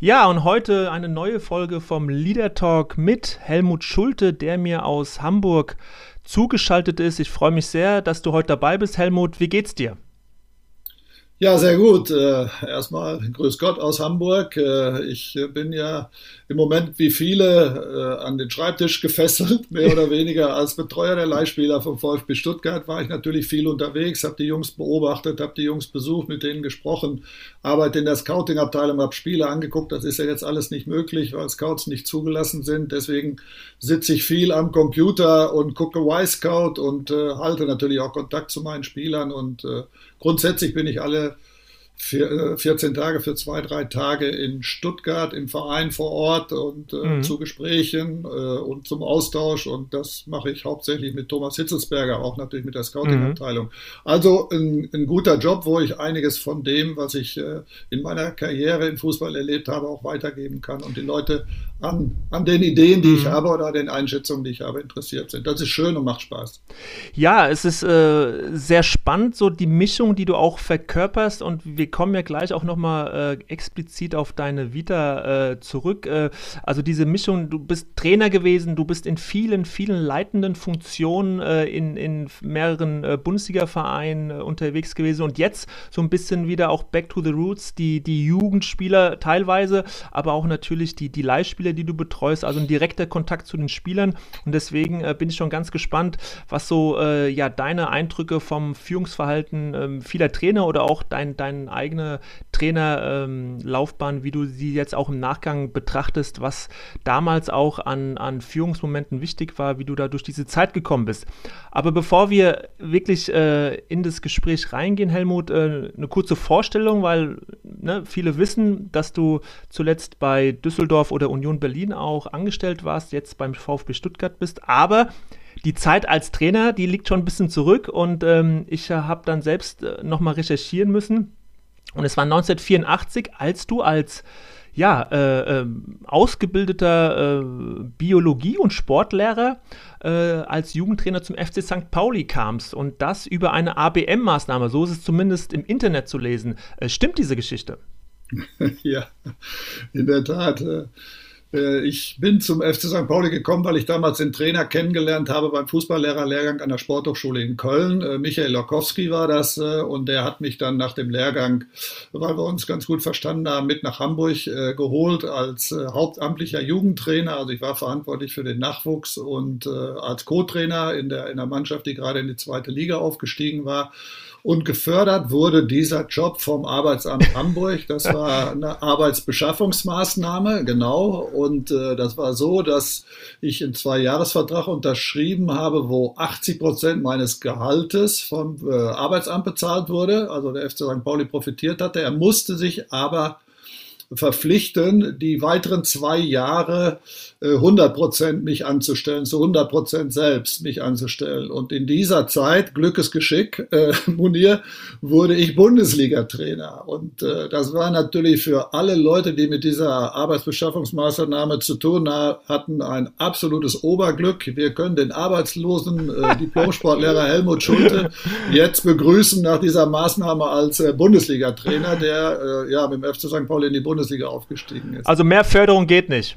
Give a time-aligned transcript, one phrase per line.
[0.00, 5.22] Ja, und heute eine neue Folge vom Leader Talk mit Helmut Schulte, der mir aus
[5.22, 5.76] Hamburg
[6.22, 7.18] zugeschaltet ist.
[7.18, 9.40] Ich freue mich sehr, dass du heute dabei bist, Helmut.
[9.40, 9.96] Wie geht's dir?
[11.40, 12.10] Ja, sehr gut.
[12.10, 14.56] Äh, erstmal Grüß Gott aus Hamburg.
[14.56, 16.10] Äh, ich bin ja
[16.48, 20.56] im Moment wie viele äh, an den Schreibtisch gefesselt, mehr oder weniger.
[20.56, 24.72] Als Betreuer der Leihspieler vom VfB Stuttgart war ich natürlich viel unterwegs, habe die Jungs
[24.72, 27.22] beobachtet, habe die Jungs besucht, mit denen gesprochen,
[27.62, 29.92] arbeite in der Scouting-Abteilung, habe Spiele angeguckt.
[29.92, 32.90] Das ist ja jetzt alles nicht möglich, weil Scouts nicht zugelassen sind.
[32.90, 33.36] Deswegen
[33.78, 38.82] sitze ich viel am Computer und gucke Y-Scout und halte natürlich auch Kontakt zu meinen
[38.82, 39.64] Spielern und
[40.18, 41.36] grundsätzlich bin ich alle
[42.00, 46.96] 14 äh, Tage für zwei, drei Tage in Stuttgart im Verein vor Ort und äh,
[46.96, 47.22] mhm.
[47.24, 49.66] zu Gesprächen äh, und zum Austausch.
[49.66, 53.66] Und das mache ich hauptsächlich mit Thomas Hitzelsberger, auch natürlich mit der Scouting-Abteilung.
[53.66, 53.72] Mhm.
[54.04, 58.30] Also ein, ein, guter Job, wo ich einiges von dem, was ich äh, in meiner
[58.30, 61.46] Karriere im Fußball erlebt habe, auch weitergeben kann und die Leute
[61.80, 63.16] an, an den Ideen, die mhm.
[63.18, 65.46] ich habe oder an den Einschätzungen, die ich habe, interessiert sind.
[65.46, 66.62] Das ist schön und macht Spaß.
[67.14, 71.90] Ja, es ist äh, sehr spannend, so die Mischung, die du auch verkörperst und wir
[71.90, 76.06] kommen ja gleich auch nochmal äh, explizit auf deine Vita äh, zurück.
[76.06, 76.30] Äh,
[76.64, 81.66] also diese Mischung, du bist Trainer gewesen, du bist in vielen, vielen leitenden Funktionen äh,
[81.66, 86.82] in, in mehreren äh, Bundesliga-Vereinen äh, unterwegs gewesen und jetzt so ein bisschen wieder auch
[86.82, 91.84] back to the roots, die, die Jugendspieler teilweise, aber auch natürlich die, die Leihspieler, die
[91.84, 95.70] du betreust, also ein direkter Kontakt zu den Spielern und deswegen bin ich schon ganz
[95.70, 96.16] gespannt,
[96.48, 102.20] was so ja deine Eindrücke vom Führungsverhalten ähm, vieler Trainer oder auch dein, dein eigene
[102.52, 106.68] Trainerlaufbahn, ähm, wie du sie jetzt auch im Nachgang betrachtest, was
[107.04, 111.26] damals auch an, an Führungsmomenten wichtig war, wie du da durch diese Zeit gekommen bist.
[111.70, 117.38] Aber bevor wir wirklich äh, in das Gespräch reingehen, Helmut, äh, eine kurze Vorstellung, weil
[117.62, 123.38] ne, viele wissen, dass du zuletzt bei Düsseldorf oder Union Berlin auch angestellt warst, jetzt
[123.38, 125.08] beim VfB Stuttgart bist, aber
[125.64, 129.42] die Zeit als Trainer, die liegt schon ein bisschen zurück und ähm, ich habe dann
[129.42, 131.36] selbst äh, nochmal recherchieren müssen
[131.94, 134.22] und es war 1984, als du als
[134.78, 135.66] ja, äh, äh,
[136.04, 137.44] ausgebildeter äh,
[137.98, 139.58] Biologie- und Sportlehrer
[140.00, 141.90] äh, als Jugendtrainer zum FC St.
[141.90, 146.56] Pauli kamst und das über eine ABM-Maßnahme, so ist es zumindest im Internet zu lesen.
[146.76, 147.78] Äh, stimmt diese Geschichte?
[148.84, 149.08] ja,
[149.92, 150.62] in der Tat.
[151.52, 153.06] Äh, ich bin zum FC St.
[153.06, 157.56] Pauli gekommen, weil ich damals den Trainer kennengelernt habe beim Fußballlehrerlehrgang an der Sporthochschule in
[157.56, 158.02] Köln.
[158.02, 161.64] Äh, Michael Lokowski war das äh, und der hat mich dann nach dem Lehrgang,
[162.12, 164.28] weil wir uns ganz gut verstanden haben, mit nach Hamburg
[164.76, 167.38] geholt als hauptamtlicher Jugendtrainer.
[167.38, 171.86] Also ich war verantwortlich für den Nachwuchs und als Co-Trainer in der, in der Mannschaft,
[171.86, 173.92] die gerade in die zweite Liga aufgestiegen war.
[174.42, 177.86] Und gefördert wurde dieser Job vom Arbeitsamt Hamburg.
[177.88, 181.28] Das war eine Arbeitsbeschaffungsmaßnahme, genau.
[181.38, 183.04] Und äh, das war so, dass
[183.40, 190.30] ich einen Zwei-Jahres-Vertrag unterschrieben habe, wo 80 Prozent meines Gehaltes vom äh, Arbeitsamt bezahlt wurde.
[190.30, 191.04] Also der FC St.
[191.04, 192.00] Pauli profitiert hatte.
[192.00, 193.38] Er musste sich aber
[194.12, 197.00] verpflichten, die weiteren zwei Jahre
[197.42, 201.50] 100 äh, Prozent mich anzustellen, zu 100 Prozent selbst mich anzustellen.
[201.50, 204.62] Und in dieser Zeit, Glückes Geschick, äh, Munir,
[205.02, 206.88] wurde ich Bundesliga-Trainer.
[206.88, 212.80] Und äh, das war natürlich für alle Leute, die mit dieser Arbeitsbeschaffungsmaßnahme zu tun hatten,
[212.80, 214.56] ein absolutes Oberglück.
[214.56, 218.10] Wir können den arbeitslosen äh, Diplomsportlehrer Helmut Schulte
[218.50, 223.46] jetzt begrüßen nach dieser Maßnahme als äh, Bundesliga-Trainer, der äh, ja mit dem FC St.
[223.46, 223.97] Pauli in die Bundesliga
[224.28, 225.06] aufgestiegen ist.
[225.06, 226.36] Also mehr Förderung geht nicht.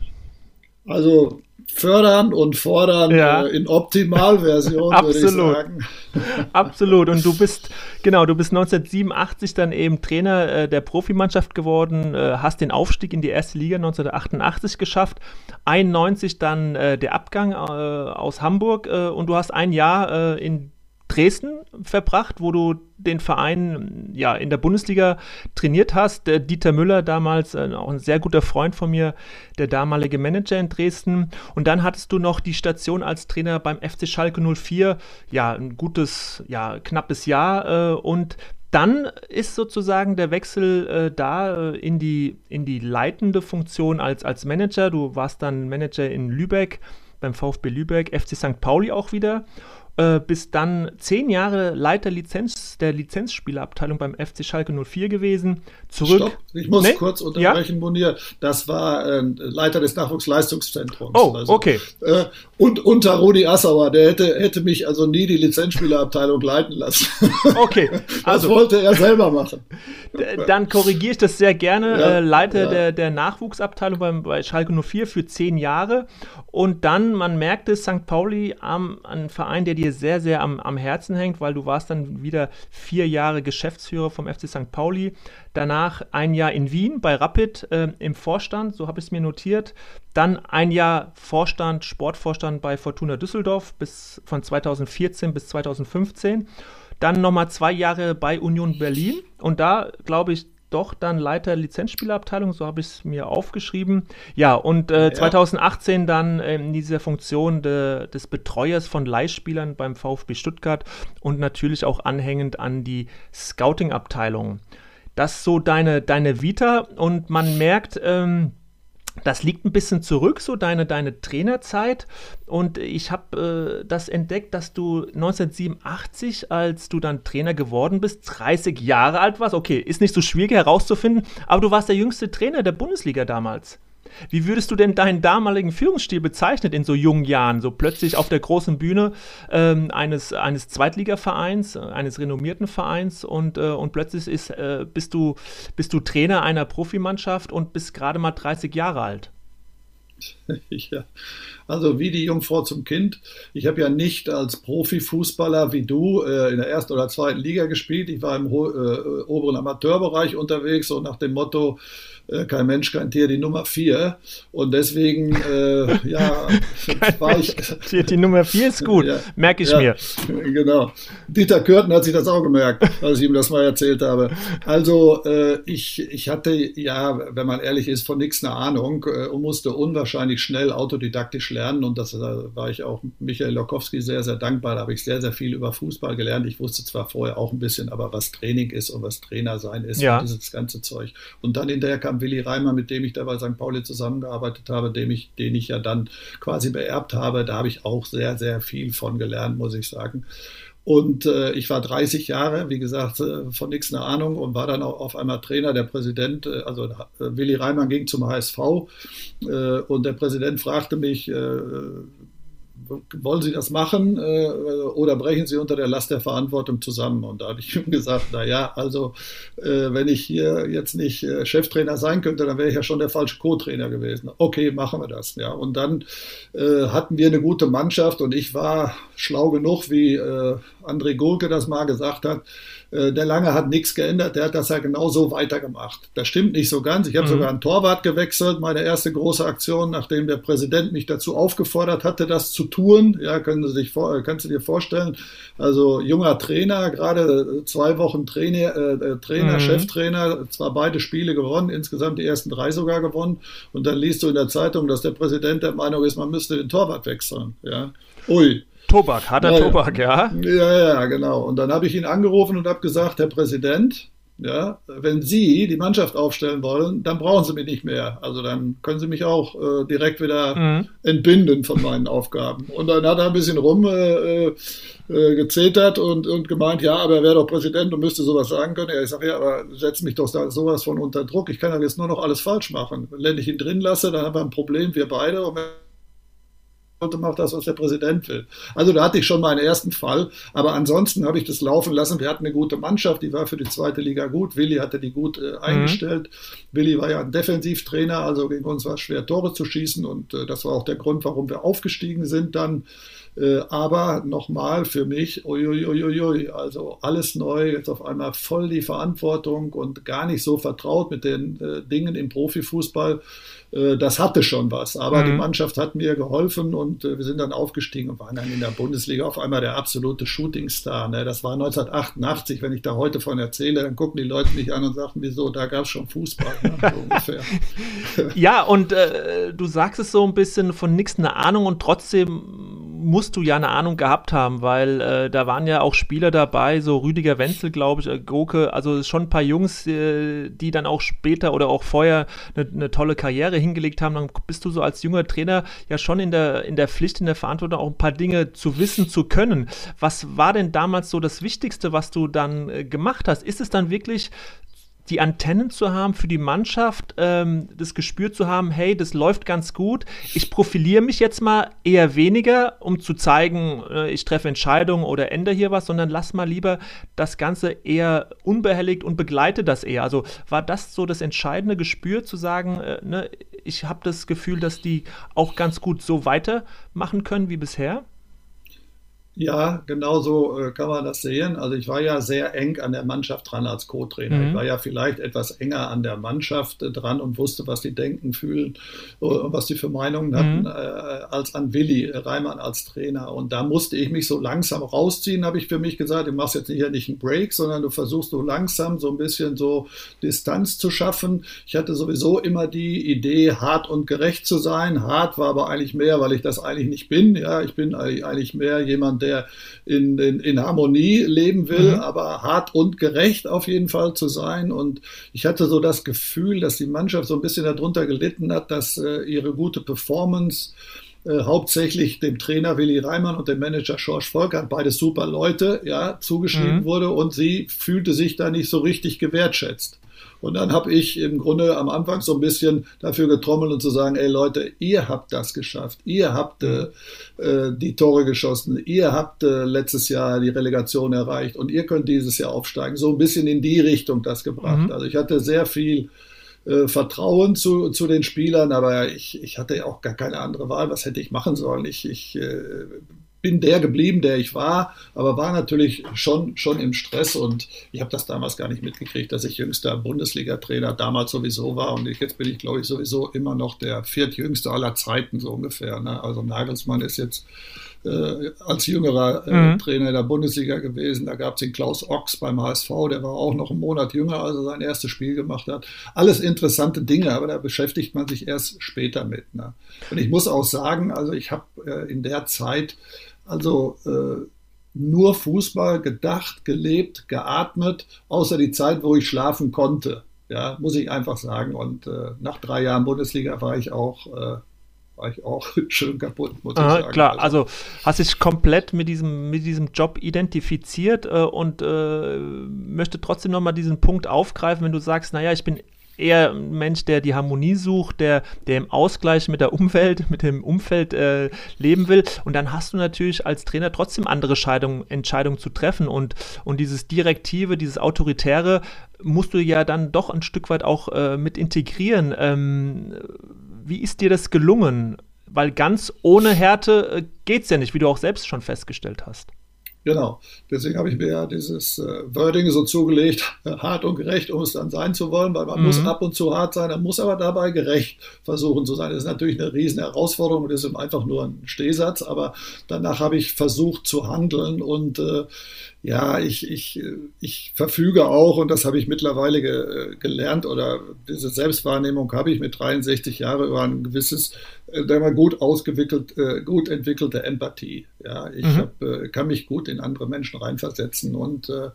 [0.88, 3.46] Also fördern und fordern ja.
[3.46, 5.80] äh, in Optimalversion, würde ich sagen.
[6.54, 7.10] Absolut.
[7.10, 7.70] Und du bist,
[8.04, 13.14] genau, du bist 1987 dann eben Trainer äh, der Profimannschaft geworden, äh, hast den Aufstieg
[13.14, 15.20] in die erste Liga 1988 geschafft,
[15.66, 20.72] 91 dann äh, der Abgang äh, aus Hamburg äh, und du hast ein Jahr in
[21.12, 25.18] Dresden verbracht, wo du den Verein ja in der Bundesliga
[25.56, 26.26] trainiert hast.
[26.26, 29.14] Der Dieter Müller damals, äh, auch ein sehr guter Freund von mir,
[29.58, 31.30] der damalige Manager in Dresden.
[31.54, 34.98] Und dann hattest du noch die Station als Trainer beim FC Schalke 04.
[35.32, 37.92] Ja, ein gutes, ja, knappes Jahr.
[37.92, 38.38] Äh, und
[38.72, 44.24] dann ist sozusagen der Wechsel äh, da äh, in, die, in die leitende Funktion als,
[44.24, 44.90] als Manager.
[44.90, 46.80] Du warst dann Manager in Lübeck
[47.20, 48.62] beim VfB Lübeck, FC St.
[48.62, 49.44] Pauli auch wieder
[49.98, 55.64] äh, bis dann zehn Jahre Leiter Lizenz, der Lizenzspielerabteilung beim FC Schalke 04 gewesen.
[55.90, 56.18] Zurück.
[56.18, 56.94] Stopp, ich muss nee?
[56.94, 57.80] kurz unterbrechen, ja?
[57.80, 58.18] Monier.
[58.40, 61.12] Das war äh, Leiter des Nachwuchsleistungszentrums.
[61.14, 61.80] Oh, also, okay.
[62.02, 62.26] Äh,
[62.58, 67.08] und unter Rudi Assauer, der hätte, hätte mich also nie die Lizenzspielerabteilung leiten lassen.
[67.56, 67.90] Okay.
[68.24, 69.62] Also, das wollte er selber machen.
[70.48, 72.00] Dann korrigiere ich das sehr gerne.
[72.00, 72.70] Ja, äh, Leiter ja.
[72.70, 76.08] Der, der Nachwuchsabteilung beim, bei Schalke 04 für zehn Jahre.
[76.52, 78.06] Und dann, man merkte, St.
[78.06, 81.90] Pauli, ähm, ein Verein, der dir sehr, sehr am, am Herzen hängt, weil du warst
[81.90, 84.72] dann wieder vier Jahre Geschäftsführer vom FC St.
[84.72, 85.14] Pauli.
[85.54, 89.22] Danach ein Jahr in Wien bei Rapid äh, im Vorstand, so habe ich es mir
[89.22, 89.74] notiert.
[90.14, 96.48] Dann ein Jahr Vorstand, Sportvorstand bei Fortuna Düsseldorf bis von 2014 bis 2015.
[97.00, 102.54] Dann nochmal zwei Jahre bei Union Berlin und da, glaube ich, doch dann Leiter Lizenzspielerabteilung,
[102.54, 104.04] so habe ich es mir aufgeschrieben.
[104.36, 105.14] Ja, und äh, ja.
[105.14, 110.84] 2018 dann in dieser Funktion de, des Betreuers von Leihspielern beim VfB Stuttgart
[111.20, 114.60] und natürlich auch anhängend an die Scouting-Abteilung.
[115.16, 118.54] Das ist so deine, deine Vita und man merkt, ähm,
[119.24, 122.08] das liegt ein bisschen zurück, so deine, deine Trainerzeit.
[122.46, 128.22] Und ich habe äh, das entdeckt, dass du 1987, als du dann Trainer geworden bist,
[128.26, 129.54] 30 Jahre alt warst.
[129.54, 133.80] Okay, ist nicht so schwierig herauszufinden, aber du warst der jüngste Trainer der Bundesliga damals.
[134.30, 137.62] Wie würdest du denn deinen damaligen Führungsstil bezeichnen in so jungen Jahren?
[137.62, 139.14] So plötzlich auf der großen Bühne
[139.50, 145.36] ähm, eines, eines Zweitligavereins, eines renommierten Vereins und, äh, und plötzlich ist, äh, bist, du,
[145.76, 149.32] bist du Trainer einer Profimannschaft und bist gerade mal 30 Jahre alt.
[150.70, 151.06] Ja,
[151.68, 153.20] also wie die Jungfrau zum Kind.
[153.54, 157.66] Ich habe ja nicht als Profifußballer wie du äh, in der ersten oder zweiten Liga
[157.66, 158.10] gespielt.
[158.10, 161.80] Ich war im äh, oberen Amateurbereich unterwegs und nach dem Motto,
[162.28, 164.18] äh, kein Mensch, kein Tier, die Nummer vier.
[164.52, 166.48] Und deswegen, äh, ja,
[167.20, 167.56] war ich.
[167.88, 169.96] Tier, die Nummer vier ist gut, ja, merke ich ja, mir.
[170.28, 170.92] Genau.
[171.28, 174.32] Dieter Kürten hat sich das auch gemerkt, als ich ihm das mal erzählt habe.
[174.66, 179.42] Also, äh, ich, ich hatte ja, wenn man ehrlich ist, von nichts eine Ahnung und
[179.42, 180.11] musste unwahrscheinlich
[180.42, 181.84] schnell autodidaktisch lernen.
[181.84, 184.76] Und das da war ich auch Michael Lokowski sehr, sehr dankbar.
[184.76, 186.46] Da habe ich sehr, sehr viel über Fußball gelernt.
[186.46, 189.84] Ich wusste zwar vorher auch ein bisschen, aber was Training ist und was Trainer sein
[189.84, 190.20] ist ja.
[190.20, 191.14] und dieses ganze Zeug.
[191.42, 193.58] Und dann hinterher kam Willi Reimer, mit dem ich da bei St.
[193.58, 196.10] Pauli zusammengearbeitet habe, dem ich, den ich ja dann
[196.40, 197.46] quasi beerbt habe.
[197.46, 200.26] Da habe ich auch sehr, sehr viel von gelernt, muss ich sagen.
[200.84, 204.66] Und äh, ich war 30 Jahre, wie gesagt, äh, von nichts eine Ahnung und war
[204.66, 205.74] dann auch auf einmal Trainer.
[205.74, 208.58] Der Präsident, äh, also äh, Willi Reimann ging zum HSV
[209.42, 211.60] äh, und der Präsident fragte mich, äh,
[213.20, 217.24] wollen Sie das machen äh, oder brechen Sie unter der Last der Verantwortung zusammen?
[217.24, 219.14] Und da habe ich ihm gesagt, na ja, also
[219.58, 223.00] äh, wenn ich hier jetzt nicht äh, Cheftrainer sein könnte, dann wäre ich ja schon
[223.00, 224.30] der falsche Co-Trainer gewesen.
[224.38, 225.36] Okay, machen wir das.
[225.36, 226.04] Ja, und dann
[226.54, 231.50] äh, hatten wir eine gute Mannschaft und ich war schlau genug, wie äh, André Gurke
[231.50, 232.42] das mal gesagt hat,
[232.92, 236.10] äh, der Lange hat nichts geändert, der hat das ja genauso weitergemacht.
[236.14, 237.08] Das stimmt nicht so ganz.
[237.08, 237.32] Ich habe mhm.
[237.32, 242.28] sogar einen Torwart gewechselt, meine erste große Aktion, nachdem der Präsident mich dazu aufgefordert hatte,
[242.28, 243.18] das zu tun.
[243.22, 245.16] Ja, können Sie sich vor, kannst du dir vorstellen.
[245.58, 249.60] Also junger Trainer, gerade zwei Wochen Trainer, äh, Trainer, mhm.
[249.60, 253.40] Cheftrainer, zwar beide Spiele gewonnen, insgesamt die ersten drei sogar gewonnen.
[253.72, 256.58] Und dann liest du in der Zeitung, dass der Präsident der Meinung ist, man müsste
[256.58, 257.56] den Torwart wechseln.
[257.62, 257.94] Ja.
[258.28, 260.32] Ui, Tobak, harter ja, Tobak, ja?
[260.42, 261.42] Ja, ja, genau.
[261.42, 264.12] Und dann habe ich ihn angerufen und habe gesagt, Herr Präsident,
[264.44, 268.18] ja, wenn Sie die Mannschaft aufstellen wollen, dann brauchen Sie mich nicht mehr.
[268.22, 270.88] Also dann können Sie mich auch äh, direkt wieder mhm.
[271.04, 272.66] entbinden von meinen Aufgaben.
[272.76, 274.56] Und dann hat er ein bisschen rum äh, äh,
[275.08, 278.90] gezetert und, und gemeint, ja, aber er wäre doch Präsident und müsste sowas sagen können.
[278.96, 281.52] Ja, ich sage, ja, aber setz mich doch da sowas von unter Druck.
[281.52, 283.10] Ich kann ja jetzt nur noch alles falsch machen.
[283.12, 285.46] Wenn ich ihn drin lasse, dann haben wir ein Problem, wir beide.
[285.46, 285.60] Und
[287.02, 288.46] und macht das, was der Präsident will.
[288.76, 292.20] Also da hatte ich schon meinen ersten Fall, aber ansonsten habe ich das laufen lassen.
[292.20, 294.56] Wir hatten eine gute Mannschaft, die war für die zweite Liga gut.
[294.56, 296.30] Willi hatte die gut äh, eingestellt.
[296.30, 296.78] Mhm.
[296.78, 300.36] Willi war ja ein Defensivtrainer, also gegen uns war es schwer, Tore zu schießen und
[300.36, 302.84] äh, das war auch der Grund, warum wir aufgestiegen sind dann.
[303.36, 309.72] Äh, aber nochmal für mich, uiuiuiui, also alles neu, jetzt auf einmal voll die Verantwortung
[309.72, 313.22] und gar nicht so vertraut mit den äh, Dingen im Profifußball.
[313.72, 314.98] Äh, das hatte schon was.
[314.98, 315.26] Aber mhm.
[315.26, 318.60] die Mannschaft hat mir geholfen und äh, wir sind dann aufgestiegen und waren dann in
[318.60, 321.08] der Bundesliga auf einmal der absolute Shootingstar.
[321.08, 321.26] Ne?
[321.26, 322.62] Das war 1988.
[322.62, 325.50] Wenn ich da heute von erzähle, dann gucken die Leute mich an und sagen, wieso,
[325.50, 326.54] da gab es schon Fußball.
[326.64, 326.78] Ne?
[326.82, 327.42] So ungefähr.
[328.36, 332.91] ja, und äh, du sagst es so ein bisschen von nichts eine Ahnung und trotzdem
[333.02, 336.82] musst du ja eine Ahnung gehabt haben, weil äh, da waren ja auch Spieler dabei,
[336.82, 340.86] so Rüdiger Wenzel, glaube ich, äh, Goke, also schon ein paar Jungs, äh, die dann
[340.86, 344.16] auch später oder auch vorher eine, eine, tolle Karriere hingelegt haben.
[344.16, 347.26] Dann bist du so als junger Trainer ja schon in der, in der Pflicht, in
[347.26, 349.70] der Verantwortung, auch ein paar Dinge zu wissen, zu können.
[350.00, 353.44] Was war denn damals so das Wichtigste, was du dann äh, gemacht hast?
[353.44, 354.32] Ist es dann wirklich
[355.12, 359.46] die Antennen zu haben für die Mannschaft, ähm, das Gespür zu haben, hey, das läuft
[359.46, 360.06] ganz gut.
[360.34, 365.32] Ich profiliere mich jetzt mal eher weniger, um zu zeigen, äh, ich treffe Entscheidungen oder
[365.32, 366.80] ändere hier was, sondern lass mal lieber
[367.18, 370.04] das Ganze eher unbehelligt und begleite das eher.
[370.04, 373.30] Also war das so das entscheidende Gespür zu sagen, äh, ne,
[373.64, 375.04] ich habe das Gefühl, dass die
[375.36, 378.06] auch ganz gut so weitermachen können wie bisher?
[379.34, 381.56] Ja, genau so äh, kann man das sehen.
[381.56, 384.36] Also ich war ja sehr eng an der Mannschaft dran als Co-Trainer.
[384.36, 384.48] Mhm.
[384.50, 387.96] Ich war ja vielleicht etwas enger an der Mannschaft äh, dran und wusste, was die
[387.96, 388.74] denken, fühlen
[389.22, 390.68] äh, und was die für Meinungen hatten, mhm.
[390.68, 393.34] als an Willi Reimann als Trainer.
[393.34, 396.28] Und da musste ich mich so langsam rausziehen, habe ich für mich gesagt.
[396.28, 399.56] Du machst jetzt hier nicht einen Break, sondern du versuchst so langsam so ein bisschen
[399.56, 399.88] so
[400.22, 401.46] Distanz zu schaffen.
[401.66, 405.04] Ich hatte sowieso immer die Idee, hart und gerecht zu sein.
[405.04, 407.38] Hart war aber eigentlich mehr, weil ich das eigentlich nicht bin.
[407.38, 409.31] Ja, ich bin eigentlich mehr jemand, der
[409.86, 412.00] in, in, in Harmonie leben will, mhm.
[412.00, 414.72] aber hart und gerecht auf jeden Fall zu sein.
[414.72, 415.02] Und
[415.34, 418.98] ich hatte so das Gefühl, dass die Mannschaft so ein bisschen darunter gelitten hat, dass
[418.98, 420.72] äh, ihre gute Performance
[421.24, 426.20] äh, hauptsächlich dem Trainer Willi Reimann und dem Manager George Volkert, beides super Leute, ja,
[426.20, 426.86] zugeschrieben mhm.
[426.86, 430.00] wurde und sie fühlte sich da nicht so richtig gewertschätzt.
[430.42, 433.92] Und dann habe ich im Grunde am Anfang so ein bisschen dafür getrommelt und zu
[433.92, 436.88] sagen, ey Leute, ihr habt das geschafft, ihr habt äh,
[437.38, 442.10] äh, die Tore geschossen, ihr habt äh, letztes Jahr die Relegation erreicht und ihr könnt
[442.10, 442.98] dieses Jahr aufsteigen.
[442.98, 444.88] So ein bisschen in die Richtung das gebracht.
[444.88, 444.92] Mhm.
[444.92, 446.10] Also ich hatte sehr viel
[446.66, 450.70] äh, Vertrauen zu, zu den Spielern, aber ich, ich hatte ja auch gar keine andere
[450.70, 450.90] Wahl.
[450.90, 451.86] Was hätte ich machen sollen?
[451.86, 452.86] Ich, ich äh,
[453.42, 458.02] bin der geblieben, der ich war, aber war natürlich schon, schon im Stress und ich
[458.02, 462.20] habe das damals gar nicht mitgekriegt, dass ich jüngster Bundesliga-Trainer damals sowieso war und ich,
[462.20, 466.00] jetzt bin ich, glaube ich, sowieso immer noch der viertjüngste aller Zeiten so ungefähr.
[466.00, 466.24] Ne?
[466.24, 467.46] Also Nagelsmann ist jetzt
[468.04, 469.80] äh, als jüngerer äh, mhm.
[469.80, 471.26] Trainer der Bundesliga gewesen.
[471.26, 474.44] Da gab es den Klaus Ochs beim HSV, der war auch noch einen Monat jünger,
[474.44, 475.86] als er sein erstes Spiel gemacht hat.
[476.16, 479.54] Alles interessante Dinge, aber da beschäftigt man sich erst später mit.
[479.54, 479.74] Ne?
[480.10, 482.98] Und ich muss auch sagen, also ich habe äh, in der Zeit
[483.46, 484.46] also äh,
[484.94, 490.24] nur Fußball gedacht, gelebt, geatmet, außer die Zeit, wo ich schlafen konnte.
[490.50, 491.76] Ja, muss ich einfach sagen.
[491.76, 494.58] Und äh, nach drei Jahren Bundesliga war ich auch, äh,
[495.16, 497.14] war ich auch schön kaputt, muss Aha, ich sagen.
[497.14, 497.72] Klar, also, also
[498.04, 503.74] hast dich komplett mit diesem, mit diesem Job identifiziert äh, und äh, möchte trotzdem nochmal
[503.74, 505.80] diesen Punkt aufgreifen, wenn du sagst, naja, ich bin
[506.22, 510.44] eher ein Mensch, der die Harmonie sucht, der, der im Ausgleich mit der Umwelt, mit
[510.44, 512.24] dem Umfeld äh, leben will.
[512.46, 516.08] Und dann hast du natürlich als Trainer trotzdem andere Scheidung, Entscheidungen zu treffen.
[516.08, 518.82] Und, und dieses Direktive, dieses Autoritäre
[519.22, 522.34] musst du ja dann doch ein Stück weit auch äh, mit integrieren.
[522.38, 523.14] Ähm,
[523.84, 525.18] wie ist dir das gelungen?
[525.48, 529.26] Weil ganz ohne Härte äh, geht es ja nicht, wie du auch selbst schon festgestellt
[529.26, 529.52] hast.
[530.04, 530.40] Genau.
[530.70, 534.74] Deswegen habe ich mir ja dieses äh, Wording so zugelegt, hart und gerecht, um es
[534.74, 535.86] dann sein zu wollen, weil man mhm.
[535.86, 539.12] muss ab und zu hart sein, man muss aber dabei gerecht versuchen zu sein.
[539.12, 542.54] Das ist natürlich eine riesen Herausforderung und das ist einfach nur ein Stehsatz, aber
[542.88, 545.46] danach habe ich versucht zu handeln und äh,
[546.04, 547.00] ja, ich, ich,
[547.42, 552.60] ich verfüge auch, und das habe ich mittlerweile ge, gelernt, oder diese Selbstwahrnehmung habe ich
[552.60, 554.54] mit 63 Jahren über ein gewisses,
[554.92, 558.08] äh, mal gut ausgewickelt, äh, gut entwickelte Empathie.
[558.24, 558.78] Ja, ich mhm.
[558.78, 561.90] hab, äh, kann mich gut in andere Menschen reinversetzen und äh,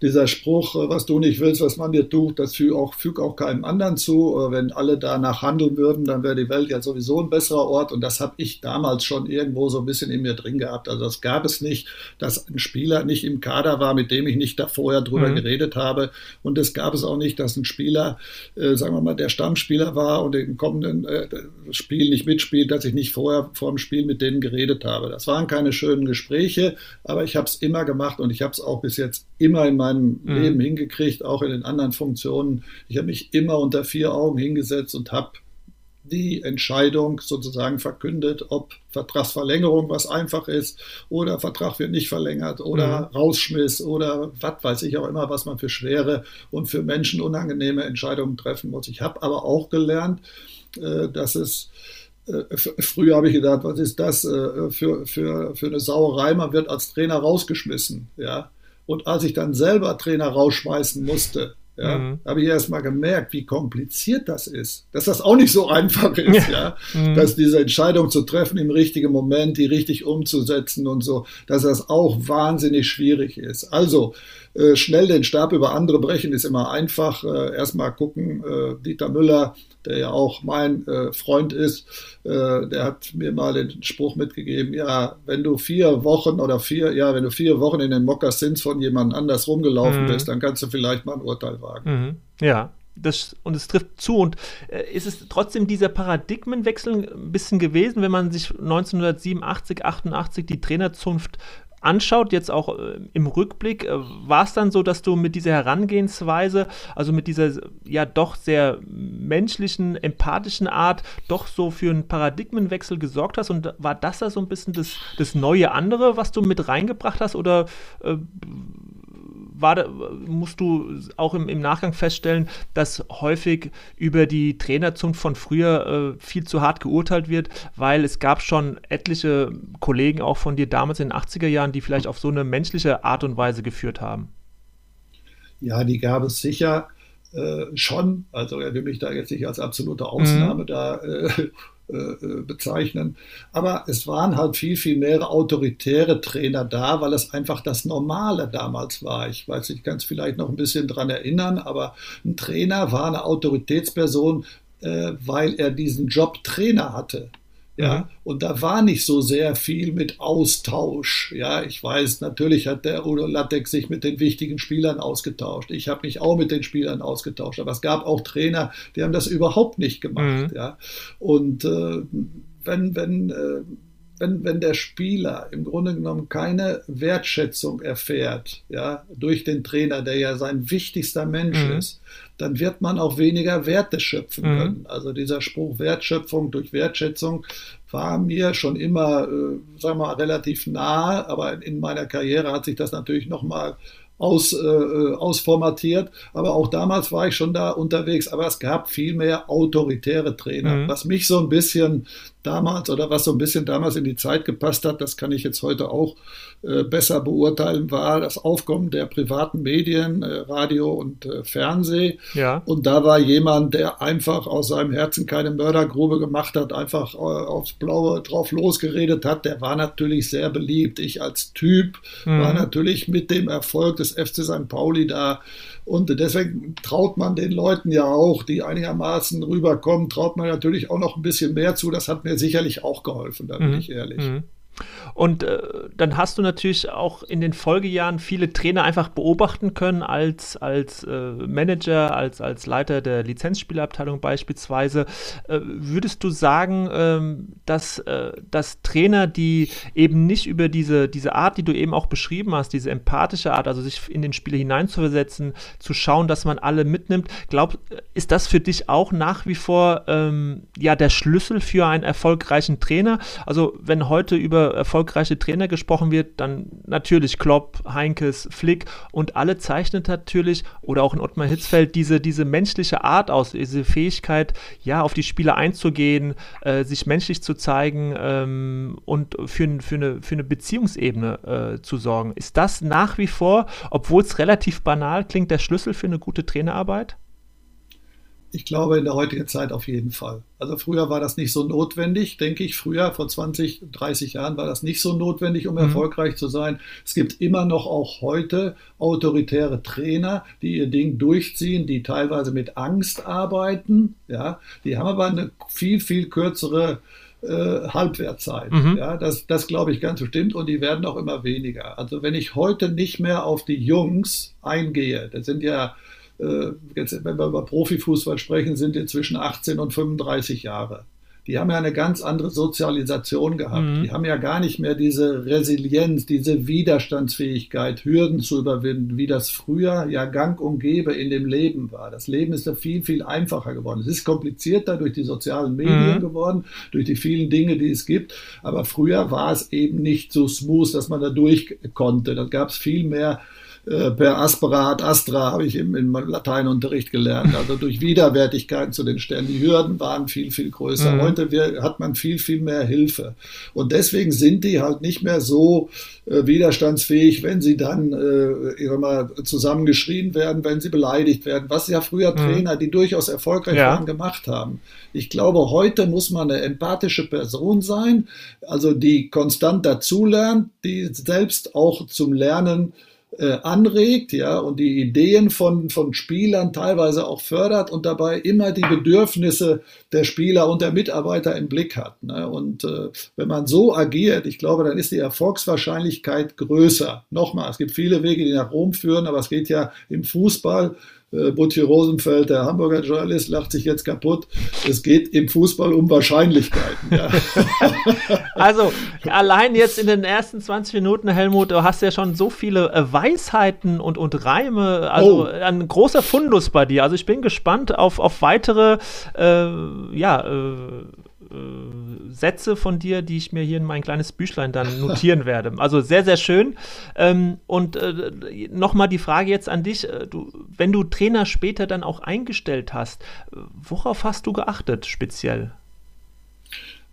[0.00, 3.36] dieser Spruch, was du nicht willst, was man dir tut, das fügt auch, füg auch
[3.36, 4.34] keinem anderen zu.
[4.50, 7.92] Wenn alle danach handeln würden, dann wäre die Welt ja sowieso ein besserer Ort.
[7.92, 10.88] Und das habe ich damals schon irgendwo so ein bisschen in mir drin gehabt.
[10.88, 11.88] Also das gab es nicht,
[12.18, 15.36] dass ein Spieler nicht im Kader war, mit dem ich nicht da vorher drüber mhm.
[15.36, 16.10] geredet habe.
[16.42, 18.18] Und es gab es auch nicht, dass ein Spieler,
[18.56, 21.28] äh, sagen wir mal, der Stammspieler war und im kommenden äh,
[21.70, 25.10] Spiel nicht mitspielt, dass ich nicht vorher vor dem Spiel mit denen geredet habe.
[25.10, 28.60] Das waren keine schönen Gespräche, aber ich habe es immer gemacht und ich habe es
[28.60, 30.42] auch bis jetzt immer in meinem meinem mhm.
[30.42, 32.64] Leben hingekriegt, auch in den anderen Funktionen.
[32.88, 35.32] Ich habe mich immer unter vier Augen hingesetzt und habe
[36.10, 43.08] die Entscheidung sozusagen verkündet, ob Vertragsverlängerung was einfach ist oder Vertrag wird nicht verlängert oder
[43.12, 43.16] mhm.
[43.16, 47.84] Rausschmiss oder was weiß ich auch immer, was man für schwere und für Menschen unangenehme
[47.84, 48.88] Entscheidungen treffen muss.
[48.88, 50.20] Ich habe aber auch gelernt,
[50.76, 51.70] äh, dass es
[52.26, 56.34] äh, Früher habe ich gedacht, was ist das äh, für, für, für eine Sauerei?
[56.34, 58.08] Man wird als Trainer rausgeschmissen.
[58.16, 58.50] Ja?
[58.86, 62.20] Und als ich dann selber Trainer rausschmeißen musste, Ja, mhm.
[62.26, 66.16] habe ich erst mal gemerkt, wie kompliziert das ist, dass das auch nicht so einfach
[66.18, 67.14] ist, ja, mhm.
[67.14, 71.88] dass diese Entscheidung zu treffen im richtigen Moment, die richtig umzusetzen und so, dass das
[71.88, 73.64] auch wahnsinnig schwierig ist.
[73.72, 74.14] Also
[74.54, 77.22] äh, schnell den Stab über andere brechen ist immer einfach.
[77.22, 79.54] Äh, Erstmal gucken, äh, Dieter Müller,
[79.84, 81.86] der ja auch mein äh, Freund ist,
[82.24, 86.92] äh, der hat mir mal den Spruch mitgegeben, ja, wenn du vier Wochen oder vier,
[86.92, 90.08] ja, wenn du vier Wochen in den Mokassins von jemand anders rumgelaufen mhm.
[90.08, 91.90] bist, dann kannst du vielleicht mal ein Urteil wagen.
[91.90, 92.16] Mhm.
[92.44, 94.16] Ja, das, und es trifft zu.
[94.16, 94.36] Und
[94.68, 100.60] äh, ist es trotzdem dieser Paradigmenwechsel ein bisschen gewesen, wenn man sich 1987, 88 die
[100.60, 101.38] Trainerzunft
[101.80, 105.52] anschaut, jetzt auch äh, im Rückblick, äh, war es dann so, dass du mit dieser
[105.52, 107.52] Herangehensweise, also mit dieser
[107.84, 113.50] ja doch sehr menschlichen, empathischen Art, doch so für einen Paradigmenwechsel gesorgt hast?
[113.50, 117.20] Und war das da so ein bisschen das, das neue andere, was du mit reingebracht
[117.20, 117.34] hast?
[117.34, 117.66] Oder
[118.02, 118.16] äh,
[119.60, 126.16] war, musst du auch im, im, Nachgang feststellen, dass häufig über die Trainerzunft von früher
[126.16, 129.50] äh, viel zu hart geurteilt wird, weil es gab schon etliche
[129.80, 133.04] Kollegen auch von dir damals in den 80er Jahren, die vielleicht auf so eine menschliche
[133.04, 134.28] Art und Weise geführt haben.
[135.60, 136.88] Ja, die gab es sicher.
[137.32, 140.66] Äh, schon, also er will mich da jetzt nicht als absolute Ausnahme mhm.
[140.66, 141.50] da äh,
[142.46, 143.16] bezeichnen.
[143.52, 148.48] Aber es waren halt viel, viel mehr autoritäre Trainer da, weil es einfach das Normale
[148.48, 149.28] damals war.
[149.28, 151.94] Ich weiß, ich kann es vielleicht noch ein bisschen dran erinnern, aber
[152.24, 154.44] ein Trainer war eine Autoritätsperson,
[154.80, 157.30] äh, weil er diesen Job Trainer hatte.
[157.80, 158.04] Ja, mhm.
[158.24, 161.32] und da war nicht so sehr viel mit Austausch.
[161.36, 165.70] Ja, ich weiß, natürlich hat der Udo Lattek sich mit den wichtigen Spielern ausgetauscht.
[165.70, 167.60] Ich habe mich auch mit den Spielern ausgetauscht.
[167.60, 170.50] Aber es gab auch Trainer, die haben das überhaupt nicht gemacht.
[170.50, 170.56] Mhm.
[170.56, 170.78] Ja,
[171.18, 172.02] und äh,
[172.64, 173.62] wenn, wenn, äh,
[174.20, 180.18] wenn, wenn der Spieler im Grunde genommen keine Wertschätzung erfährt, ja, durch den Trainer, der
[180.18, 181.78] ja sein wichtigster Mensch mhm.
[181.78, 182.00] ist,
[182.36, 184.58] dann wird man auch weniger Werte schöpfen mhm.
[184.58, 184.86] können.
[184.88, 187.46] Also dieser Spruch Wertschöpfung durch Wertschätzung
[187.90, 192.66] war mir schon immer, äh, sagen wir mal, relativ nah, aber in meiner Karriere hat
[192.66, 193.76] sich das natürlich nochmal
[194.20, 196.10] aus, äh, ausformatiert.
[196.34, 198.28] Aber auch damals war ich schon da unterwegs.
[198.28, 200.88] Aber es gab viel mehr autoritäre Trainer, mhm.
[200.88, 202.06] was mich so ein bisschen
[202.42, 205.42] damals oder was so ein bisschen damals in die Zeit gepasst hat, das kann ich
[205.42, 206.16] jetzt heute auch
[206.62, 212.18] äh, besser beurteilen, war das Aufkommen der privaten Medien, äh, Radio und äh, Fernseh.
[212.34, 212.62] Ja.
[212.64, 217.18] Und da war jemand, der einfach aus seinem Herzen keine Mördergrube gemacht hat, einfach äh,
[217.18, 220.98] aufs Blaue drauf losgeredet hat, der war natürlich sehr beliebt.
[220.98, 222.40] Ich als Typ mhm.
[222.40, 224.68] war natürlich mit dem Erfolg des FC St.
[224.68, 225.40] Pauli da
[225.84, 230.98] und deswegen traut man den Leuten ja auch, die einigermaßen rüberkommen, traut man natürlich auch
[230.98, 231.90] noch ein bisschen mehr zu.
[231.90, 233.78] Das hat mir sicherlich auch geholfen, da bin mhm.
[233.78, 234.18] ich ehrlich.
[234.18, 234.44] Mhm.
[235.14, 235.60] Und äh,
[235.96, 241.04] dann hast du natürlich auch in den Folgejahren viele Trainer einfach beobachten können als, als
[241.04, 245.06] äh, Manager, als, als Leiter der Lizenzspielabteilung beispielsweise.
[245.48, 251.34] Äh, würdest du sagen, ähm, dass, äh, dass Trainer, die eben nicht über diese, diese
[251.34, 254.58] Art, die du eben auch beschrieben hast, diese empathische Art, also sich in den Spieler
[254.58, 257.78] hineinzuversetzen, zu schauen, dass man alle mitnimmt, glaub,
[258.14, 262.80] ist das für dich auch nach wie vor ähm, ja, der Schlüssel für einen erfolgreichen
[262.80, 263.18] Trainer?
[263.46, 269.58] Also wenn heute über erfolgreiche Trainer gesprochen wird, dann natürlich Klopp, Heinkes, Flick und alle
[269.58, 275.02] zeichnet natürlich oder auch in Ottmar Hitzfeld diese, diese menschliche Art aus, diese Fähigkeit, ja,
[275.02, 280.34] auf die Spieler einzugehen, äh, sich menschlich zu zeigen ähm, und für, für, eine, für
[280.34, 282.32] eine Beziehungsebene äh, zu sorgen.
[282.34, 286.46] Ist das nach wie vor, obwohl es relativ banal klingt, der Schlüssel für eine gute
[286.46, 287.16] Trainerarbeit?
[288.52, 290.42] Ich glaube, in der heutigen Zeit auf jeden Fall.
[290.58, 292.76] Also früher war das nicht so notwendig, denke ich.
[292.76, 295.82] Früher, vor 20, 30 Jahren, war das nicht so notwendig, um mhm.
[295.82, 296.80] erfolgreich zu sein.
[297.04, 302.76] Es gibt immer noch auch heute autoritäre Trainer, die ihr Ding durchziehen, die teilweise mit
[302.76, 304.16] Angst arbeiten.
[304.28, 307.00] Ja, die haben aber eine viel, viel kürzere
[307.42, 308.70] äh, Halbwertzeit.
[308.70, 308.96] Mhm.
[308.98, 311.98] Ja, das, das glaube ich ganz bestimmt und die werden auch immer weniger.
[311.98, 315.96] Also wenn ich heute nicht mehr auf die Jungs eingehe, das sind ja
[316.40, 321.04] wenn wir über Profifußball sprechen, sind die zwischen 18 und 35 Jahre.
[321.46, 323.84] Die haben ja eine ganz andere Sozialisation gehabt.
[323.84, 324.02] Mhm.
[324.04, 329.50] Die haben ja gar nicht mehr diese Resilienz, diese Widerstandsfähigkeit, Hürden zu überwinden, wie das
[329.50, 332.10] früher ja gang und gäbe in dem Leben war.
[332.10, 334.00] Das Leben ist da viel, viel einfacher geworden.
[334.00, 336.20] Es ist komplizierter durch die sozialen Medien mhm.
[336.20, 338.34] geworden, durch die vielen Dinge, die es gibt.
[338.62, 342.34] Aber früher war es eben nicht so smooth, dass man da durch konnte.
[342.34, 343.40] Da gab es viel mehr
[343.86, 347.54] äh, per aspera ad astra habe ich im, im Lateinunterricht gelernt.
[347.54, 349.48] Also durch Widerwärtigkeiten zu den Sternen.
[349.48, 351.12] Die Hürden waren viel, viel größer.
[351.12, 351.20] Mhm.
[351.22, 353.34] Heute wir, hat man viel, viel mehr Hilfe.
[353.72, 355.88] Und deswegen sind die halt nicht mehr so
[356.26, 362.02] äh, widerstandsfähig, wenn sie dann äh, mal, zusammengeschrien werden, wenn sie beleidigt werden, was ja
[362.02, 362.36] früher mhm.
[362.36, 363.94] Trainer, die durchaus erfolgreich ja.
[363.94, 364.80] waren, gemacht haben.
[365.14, 368.28] Ich glaube, heute muss man eine empathische Person sein,
[368.66, 372.92] also die konstant dazulernt, die selbst auch zum Lernen
[373.38, 378.72] äh, anregt, ja, und die Ideen von, von Spielern teilweise auch fördert und dabei immer
[378.72, 382.22] die Bedürfnisse der Spieler und der Mitarbeiter im Blick hat.
[382.22, 382.48] Ne?
[382.48, 387.24] Und äh, wenn man so agiert, ich glaube, dann ist die Erfolgswahrscheinlichkeit größer.
[387.30, 390.96] Nochmal, es gibt viele Wege, die nach Rom führen, aber es geht ja im Fußball
[391.32, 394.48] äh, Butchi Rosenfeld, der Hamburger Journalist, lacht sich jetzt kaputt.
[394.88, 397.10] Es geht im Fußball um Wahrscheinlichkeiten.
[397.10, 397.28] Ja.
[398.54, 398.92] also
[399.28, 403.12] allein jetzt in den ersten 20 Minuten, Helmut, du hast ja schon so viele äh,
[403.12, 405.10] Weisheiten und, und Reime.
[405.10, 405.48] Also oh.
[405.48, 407.04] ein großer Fundus bei dir.
[407.04, 408.98] Also ich bin gespannt auf, auf weitere,
[409.36, 411.04] äh, ja, äh,
[411.50, 415.72] äh, Sätze von dir, die ich mir hier in mein kleines Büchlein dann notieren werde.
[415.80, 416.76] Also sehr, sehr schön.
[417.16, 420.08] Ähm, und äh, nochmal die Frage jetzt an dich.
[420.08, 425.72] Äh, du, wenn du Trainer später dann auch eingestellt hast, worauf hast du geachtet speziell?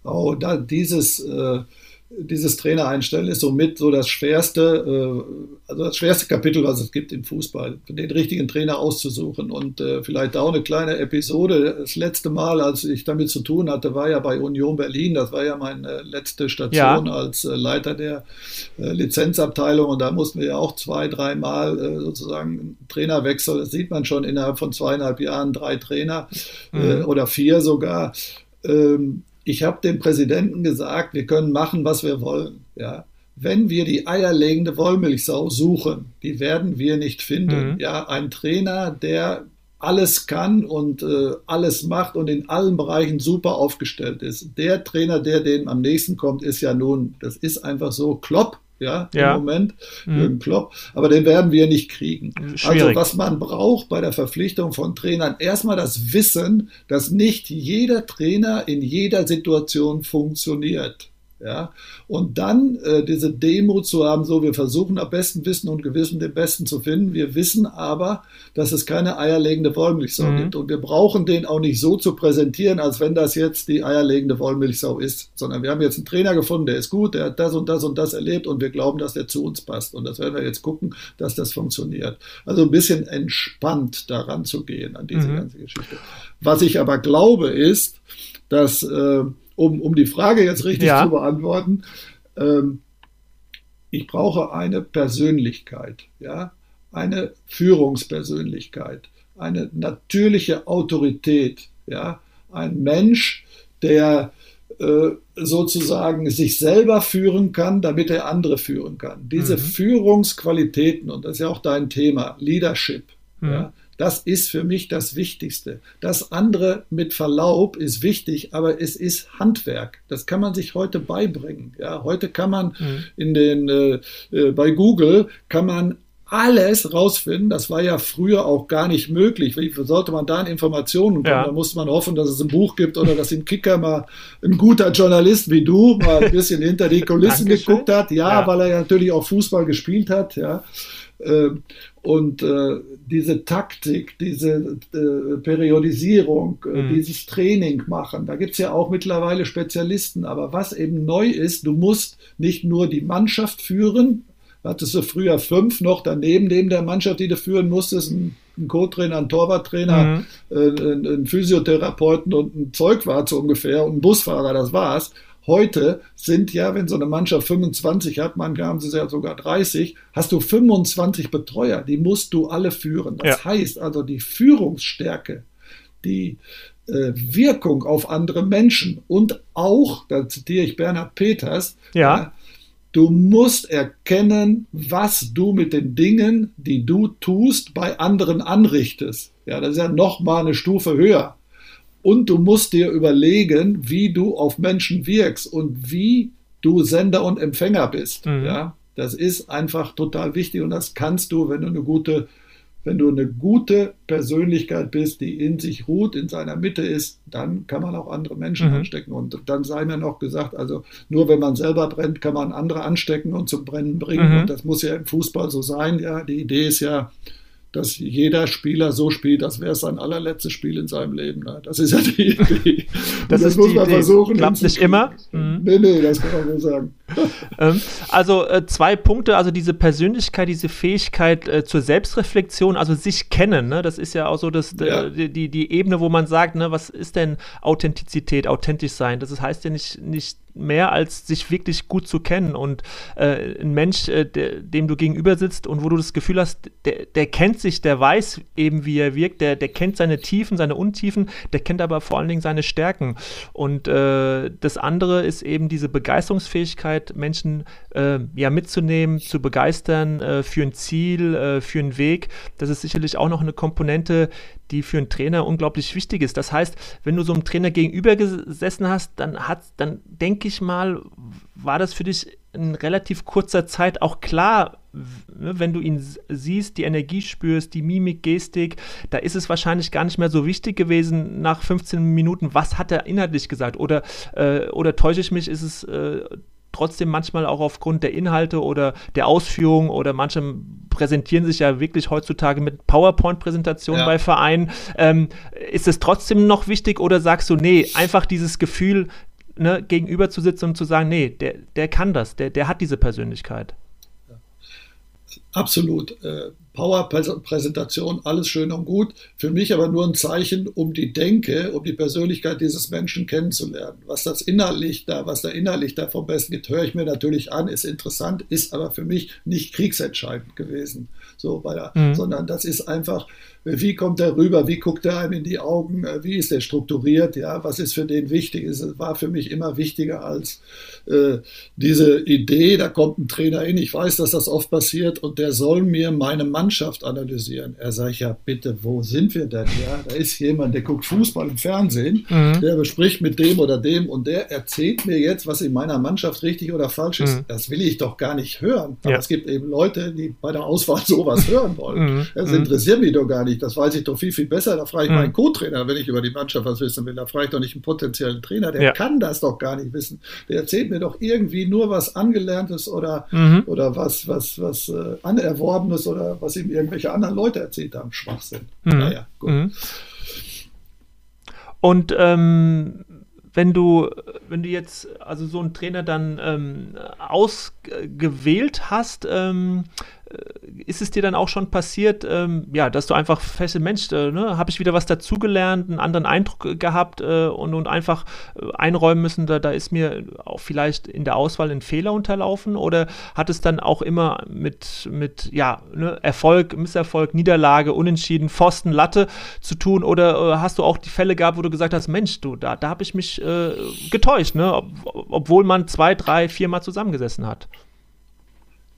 [0.04, 1.63] Oh, da dieses äh,
[2.09, 6.93] dieses Trainer einstellen ist somit so das schwerste, äh, also das schwerste Kapitel, was es
[6.93, 9.51] gibt im Fußball, den richtigen Trainer auszusuchen.
[9.51, 11.75] Und äh, vielleicht auch eine kleine Episode.
[11.79, 15.15] Das letzte Mal, als ich damit zu tun hatte, war ja bei Union Berlin.
[15.15, 17.13] Das war ja meine letzte Station ja.
[17.13, 18.23] als äh, Leiter der
[18.77, 19.89] Lizenzabteilung.
[19.89, 23.59] Und da mussten wir ja auch zwei, dreimal sozusagen Trainerwechsel.
[23.59, 26.29] Das sieht man schon innerhalb von zweieinhalb Jahren drei Trainer
[26.71, 27.05] mhm.
[27.05, 28.13] oder vier sogar.
[29.47, 32.65] Ich habe dem Präsidenten gesagt, wir können machen, was wir wollen.
[32.75, 33.05] Ja.
[33.38, 37.71] Wenn wir die eierlegende Wollmilchsau suchen, die werden wir nicht finden.
[37.71, 37.79] Mhm.
[37.79, 39.45] Ja, ein Trainer, der
[39.79, 44.57] alles kann und äh, alles macht und in allen Bereichen super aufgestellt ist.
[44.57, 48.60] Der Trainer, der dem am nächsten kommt, ist ja nun, das ist einfach so, Klopp
[48.79, 49.35] ja, ja.
[49.35, 49.73] im Moment,
[50.05, 50.19] mhm.
[50.19, 52.33] Jürgen Klopp, aber den werden wir nicht kriegen.
[52.35, 52.81] Also, Schwierig.
[52.83, 58.05] Also was man braucht bei der Verpflichtung von Trainern, erstmal das Wissen, dass nicht jeder
[58.05, 61.09] Trainer in jeder Situation funktioniert.
[61.39, 61.71] Ja?
[62.08, 66.19] Und dann äh, diese Demo zu haben, so wir versuchen nach bestem Wissen und Gewissen
[66.19, 67.13] den Besten zu finden.
[67.13, 68.23] Wir wissen aber,
[68.54, 70.38] dass es keine eierlegende Wollmilchsau mhm.
[70.38, 70.56] gibt.
[70.56, 74.39] Und wir brauchen den auch nicht so zu präsentieren, als wenn das jetzt die eierlegende
[74.39, 77.54] Wollmilchsau ist, sondern wir haben jetzt einen Trainer gefunden, der ist gut, der hat das
[77.54, 79.93] und das und das erlebt und wir glauben, dass der zu uns passt.
[79.93, 82.17] Und das werden wir jetzt gucken, dass das funktioniert.
[82.45, 85.36] Also ein bisschen entspannt daran zu gehen an diese mhm.
[85.36, 85.97] ganze Geschichte.
[86.41, 87.97] Was ich aber glaube ist,
[88.50, 89.23] dass äh,
[89.57, 91.03] um, um die Frage jetzt richtig ja.
[91.03, 91.81] zu beantworten,
[92.37, 92.79] ähm,
[93.89, 96.53] ich brauche eine Persönlichkeit, ja,
[96.91, 103.45] eine Führungspersönlichkeit, eine natürliche Autorität, ja, ein Mensch,
[103.81, 104.31] der
[104.79, 109.27] äh, sozusagen sich selber führen kann, damit er andere führen kann.
[109.29, 109.61] Diese mhm.
[109.61, 113.05] Führungsqualitäten, und das ist ja auch dein Thema, Leadership,
[113.41, 113.51] mhm.
[113.51, 115.79] ja, das ist für mich das Wichtigste.
[115.99, 120.01] Das andere mit Verlaub ist wichtig, aber es ist Handwerk.
[120.07, 121.73] Das kann man sich heute beibringen.
[121.79, 123.03] Ja, heute kann man mhm.
[123.15, 123.99] in den äh,
[124.31, 125.97] äh, bei Google kann man
[126.29, 127.49] alles rausfinden.
[127.49, 129.55] Das war ja früher auch gar nicht möglich.
[129.57, 131.25] Wie sollte man da an Informationen kommen?
[131.25, 131.45] Ja.
[131.45, 134.05] Da musste man hoffen, dass es ein Buch gibt oder dass im Kicker mal
[134.43, 138.12] ein guter Journalist wie du mal ein bisschen hinter die Kulissen geguckt hat.
[138.12, 140.36] Ja, ja, weil er ja natürlich auch Fußball gespielt hat.
[140.36, 140.63] Ja.
[142.07, 146.95] Und äh, diese Taktik, diese äh, Periodisierung, äh, mhm.
[146.95, 150.23] dieses Training machen, da gibt es ja auch mittlerweile Spezialisten.
[150.23, 154.23] Aber was eben neu ist, du musst nicht nur die Mannschaft führen,
[154.63, 158.69] hattest du früher fünf noch daneben, neben der Mannschaft, die du führen musstest, ein, ein
[158.69, 160.25] Co-Trainer, ein Torwarttrainer, mhm.
[160.49, 165.11] äh, ein, ein Physiotherapeuten und ein Zeugwart so ungefähr und ein Busfahrer, das war's.
[165.47, 169.95] Heute sind ja, wenn so eine Mannschaft 25 hat, manche haben sie ja sogar 30,
[170.12, 173.17] hast du 25 Betreuer, die musst du alle führen.
[173.17, 173.45] Das ja.
[173.45, 175.43] heißt also, die Führungsstärke,
[176.03, 176.38] die
[176.88, 182.23] äh, Wirkung auf andere Menschen und auch, da zitiere ich Bernhard Peters, ja.
[182.23, 182.25] Äh,
[182.91, 189.31] du musst erkennen, was du mit den Dingen, die du tust, bei anderen anrichtest.
[189.45, 191.37] Ja, das ist ja noch mal eine Stufe höher.
[192.07, 197.37] Und du musst dir überlegen, wie du auf Menschen wirkst und wie du Sender und
[197.37, 198.25] Empfänger bist.
[198.25, 198.45] Mhm.
[198.45, 202.29] Ja, das ist einfach total wichtig und das kannst du, wenn du eine gute
[202.85, 207.67] wenn du eine gute Persönlichkeit bist, die in sich ruht, in seiner Mitte ist, dann
[207.67, 208.75] kann man auch andere Menschen mhm.
[208.75, 209.11] anstecken.
[209.11, 212.83] Und dann sei mir noch gesagt, also nur wenn man selber brennt, kann man andere
[212.83, 214.31] anstecken und zum Brennen bringen.
[214.31, 214.39] Mhm.
[214.39, 215.99] Und das muss ja im Fußball so sein.
[215.99, 217.11] Ja, die Idee ist ja,
[217.73, 221.45] dass jeder Spieler so spielt, als wäre es sein allerletztes Spiel in seinem Leben.
[221.63, 222.88] Das ist ja die Idee.
[223.30, 223.95] Das, das muss man Idee.
[223.95, 224.38] versuchen.
[224.38, 225.12] Klappt nicht immer?
[225.32, 225.60] Mhm.
[225.63, 226.93] Nee, nee, das kann man nur sagen.
[227.60, 233.30] Ähm, also äh, zwei Punkte, also diese Persönlichkeit, diese Fähigkeit äh, zur Selbstreflexion, also sich
[233.30, 233.82] kennen, ne?
[233.82, 235.10] das ist ja auch so das, ja.
[235.10, 239.19] die, die, die Ebene, wo man sagt, ne, was ist denn Authentizität, authentisch sein?
[239.19, 242.55] Das heißt ja nicht, nicht mehr als sich wirklich gut zu kennen.
[242.55, 242.83] Und
[243.15, 246.71] äh, ein Mensch, äh, der, dem du gegenüber sitzt und wo du das Gefühl hast,
[246.85, 250.57] der, der kennt sich, der weiß eben, wie er wirkt, der, der kennt seine Tiefen,
[250.57, 253.15] seine Untiefen, der kennt aber vor allen Dingen seine Stärken.
[253.53, 260.43] Und äh, das andere ist eben diese Begeisterungsfähigkeit, Menschen äh, ja mitzunehmen, zu begeistern äh,
[260.43, 262.29] für ein Ziel, äh, für einen Weg.
[262.57, 264.29] Das ist sicherlich auch noch eine Komponente,
[264.71, 266.37] die für einen Trainer unglaublich wichtig ist.
[266.37, 270.62] Das heißt, wenn du so einem Trainer gegenüber gesessen hast, dann hat, dann denke ich
[270.62, 271.01] mal,
[271.55, 274.79] war das für dich in relativ kurzer Zeit auch klar,
[275.27, 278.77] wenn du ihn siehst, die Energie spürst, die Mimik, Gestik,
[279.10, 282.91] da ist es wahrscheinlich gar nicht mehr so wichtig gewesen nach 15 Minuten, was hat
[282.91, 284.01] er inhaltlich gesagt oder,
[284.33, 286.23] äh, oder täusche ich mich, ist es äh,
[286.71, 290.55] trotzdem manchmal auch aufgrund der Inhalte oder der Ausführung oder manche
[290.89, 294.05] präsentieren sich ja wirklich heutzutage mit PowerPoint-Präsentationen ja.
[294.05, 294.71] bei Vereinen.
[294.95, 295.29] Ähm,
[295.71, 299.07] ist es trotzdem noch wichtig oder sagst du, nee, einfach dieses Gefühl,
[299.59, 302.81] ne, gegenüber zu sitzen und zu sagen, nee, der, der kann das, der, der hat
[302.81, 303.73] diese Persönlichkeit?
[305.53, 306.23] Absolut.
[306.23, 309.15] Äh, Power-Präsentation, alles schön und gut.
[309.35, 313.97] Für mich aber nur ein Zeichen, um die Denke, um die Persönlichkeit dieses Menschen kennenzulernen.
[314.05, 317.51] Was das inhaltlich da, was da inhaltlich da vom Besten gibt, höre ich mir natürlich
[317.51, 321.09] an, ist interessant, ist aber für mich nicht kriegsentscheidend gewesen.
[321.37, 322.13] So, der, mhm.
[322.13, 323.27] sondern das ist einfach,
[323.67, 327.36] wie kommt er rüber, wie guckt er einem in die Augen, wie ist er strukturiert,
[327.36, 328.65] ja, was ist für den wichtig?
[328.65, 330.62] Es war für mich immer wichtiger als
[331.06, 331.39] äh,
[331.75, 335.51] diese Idee, da kommt ein Trainer hin, ich weiß, dass das oft passiert und der
[335.51, 337.75] soll mir meine Mannschaft analysieren.
[337.77, 339.67] Er sagt, ja bitte, wo sind wir denn?
[339.86, 342.62] Ja, da ist jemand, der guckt Fußball im Fernsehen, mhm.
[342.62, 346.43] der bespricht mit dem oder dem und der erzählt mir jetzt, was in meiner Mannschaft
[346.43, 347.36] richtig oder falsch ist.
[347.36, 347.45] Mhm.
[347.47, 348.97] Das will ich doch gar nicht hören.
[349.03, 349.19] Aber ja.
[349.19, 352.17] es gibt eben Leute, die bei der Auswahl sowas hören wollen.
[352.17, 352.27] Mhm.
[352.36, 353.56] Das interessiert mich doch gar nicht.
[353.57, 354.77] Das weiß ich doch viel, viel besser.
[354.77, 355.17] Da frage ich mhm.
[355.17, 357.15] meinen Co-Trainer, wenn ich über die Mannschaft was wissen will.
[357.15, 358.71] Da frage ich doch nicht einen potenziellen Trainer.
[358.71, 358.91] Der ja.
[358.91, 360.21] kann das doch gar nicht wissen.
[360.49, 363.63] Der erzählt mir doch irgendwie nur was Angelerntes oder, mhm.
[363.65, 368.11] oder was, was, was äh, Anerworbenes oder was ihm irgendwelche anderen Leute erzählt haben.
[368.11, 368.67] Schwachsinn.
[368.83, 368.97] Mhm.
[368.97, 369.49] Naja, gut.
[369.49, 369.71] Mhm.
[371.79, 373.05] Und ähm,
[373.57, 374.09] wenn du,
[374.49, 380.16] wenn du jetzt also so einen Trainer dann ähm, ausgewählt hast, ähm, äh,
[380.85, 384.31] ist es dir dann auch schon passiert, ähm, ja, dass du einfach feste Mensch, äh,
[384.31, 388.65] ne, habe ich wieder was dazugelernt, einen anderen Eindruck gehabt äh, und, und einfach äh,
[388.77, 393.07] einräumen müssen, da, da ist mir auch vielleicht in der Auswahl ein Fehler unterlaufen oder
[393.35, 399.27] hat es dann auch immer mit, mit ja, ne, Erfolg, Misserfolg, Niederlage, Unentschieden, Pfosten, Latte
[399.61, 402.41] zu tun oder äh, hast du auch die Fälle gehabt, wo du gesagt hast, Mensch,
[402.41, 403.71] du, da, da habe ich mich äh,
[404.11, 404.87] getäuscht, ne, Ob,
[405.29, 407.67] obwohl man zwei, drei, viermal zusammengesessen hat?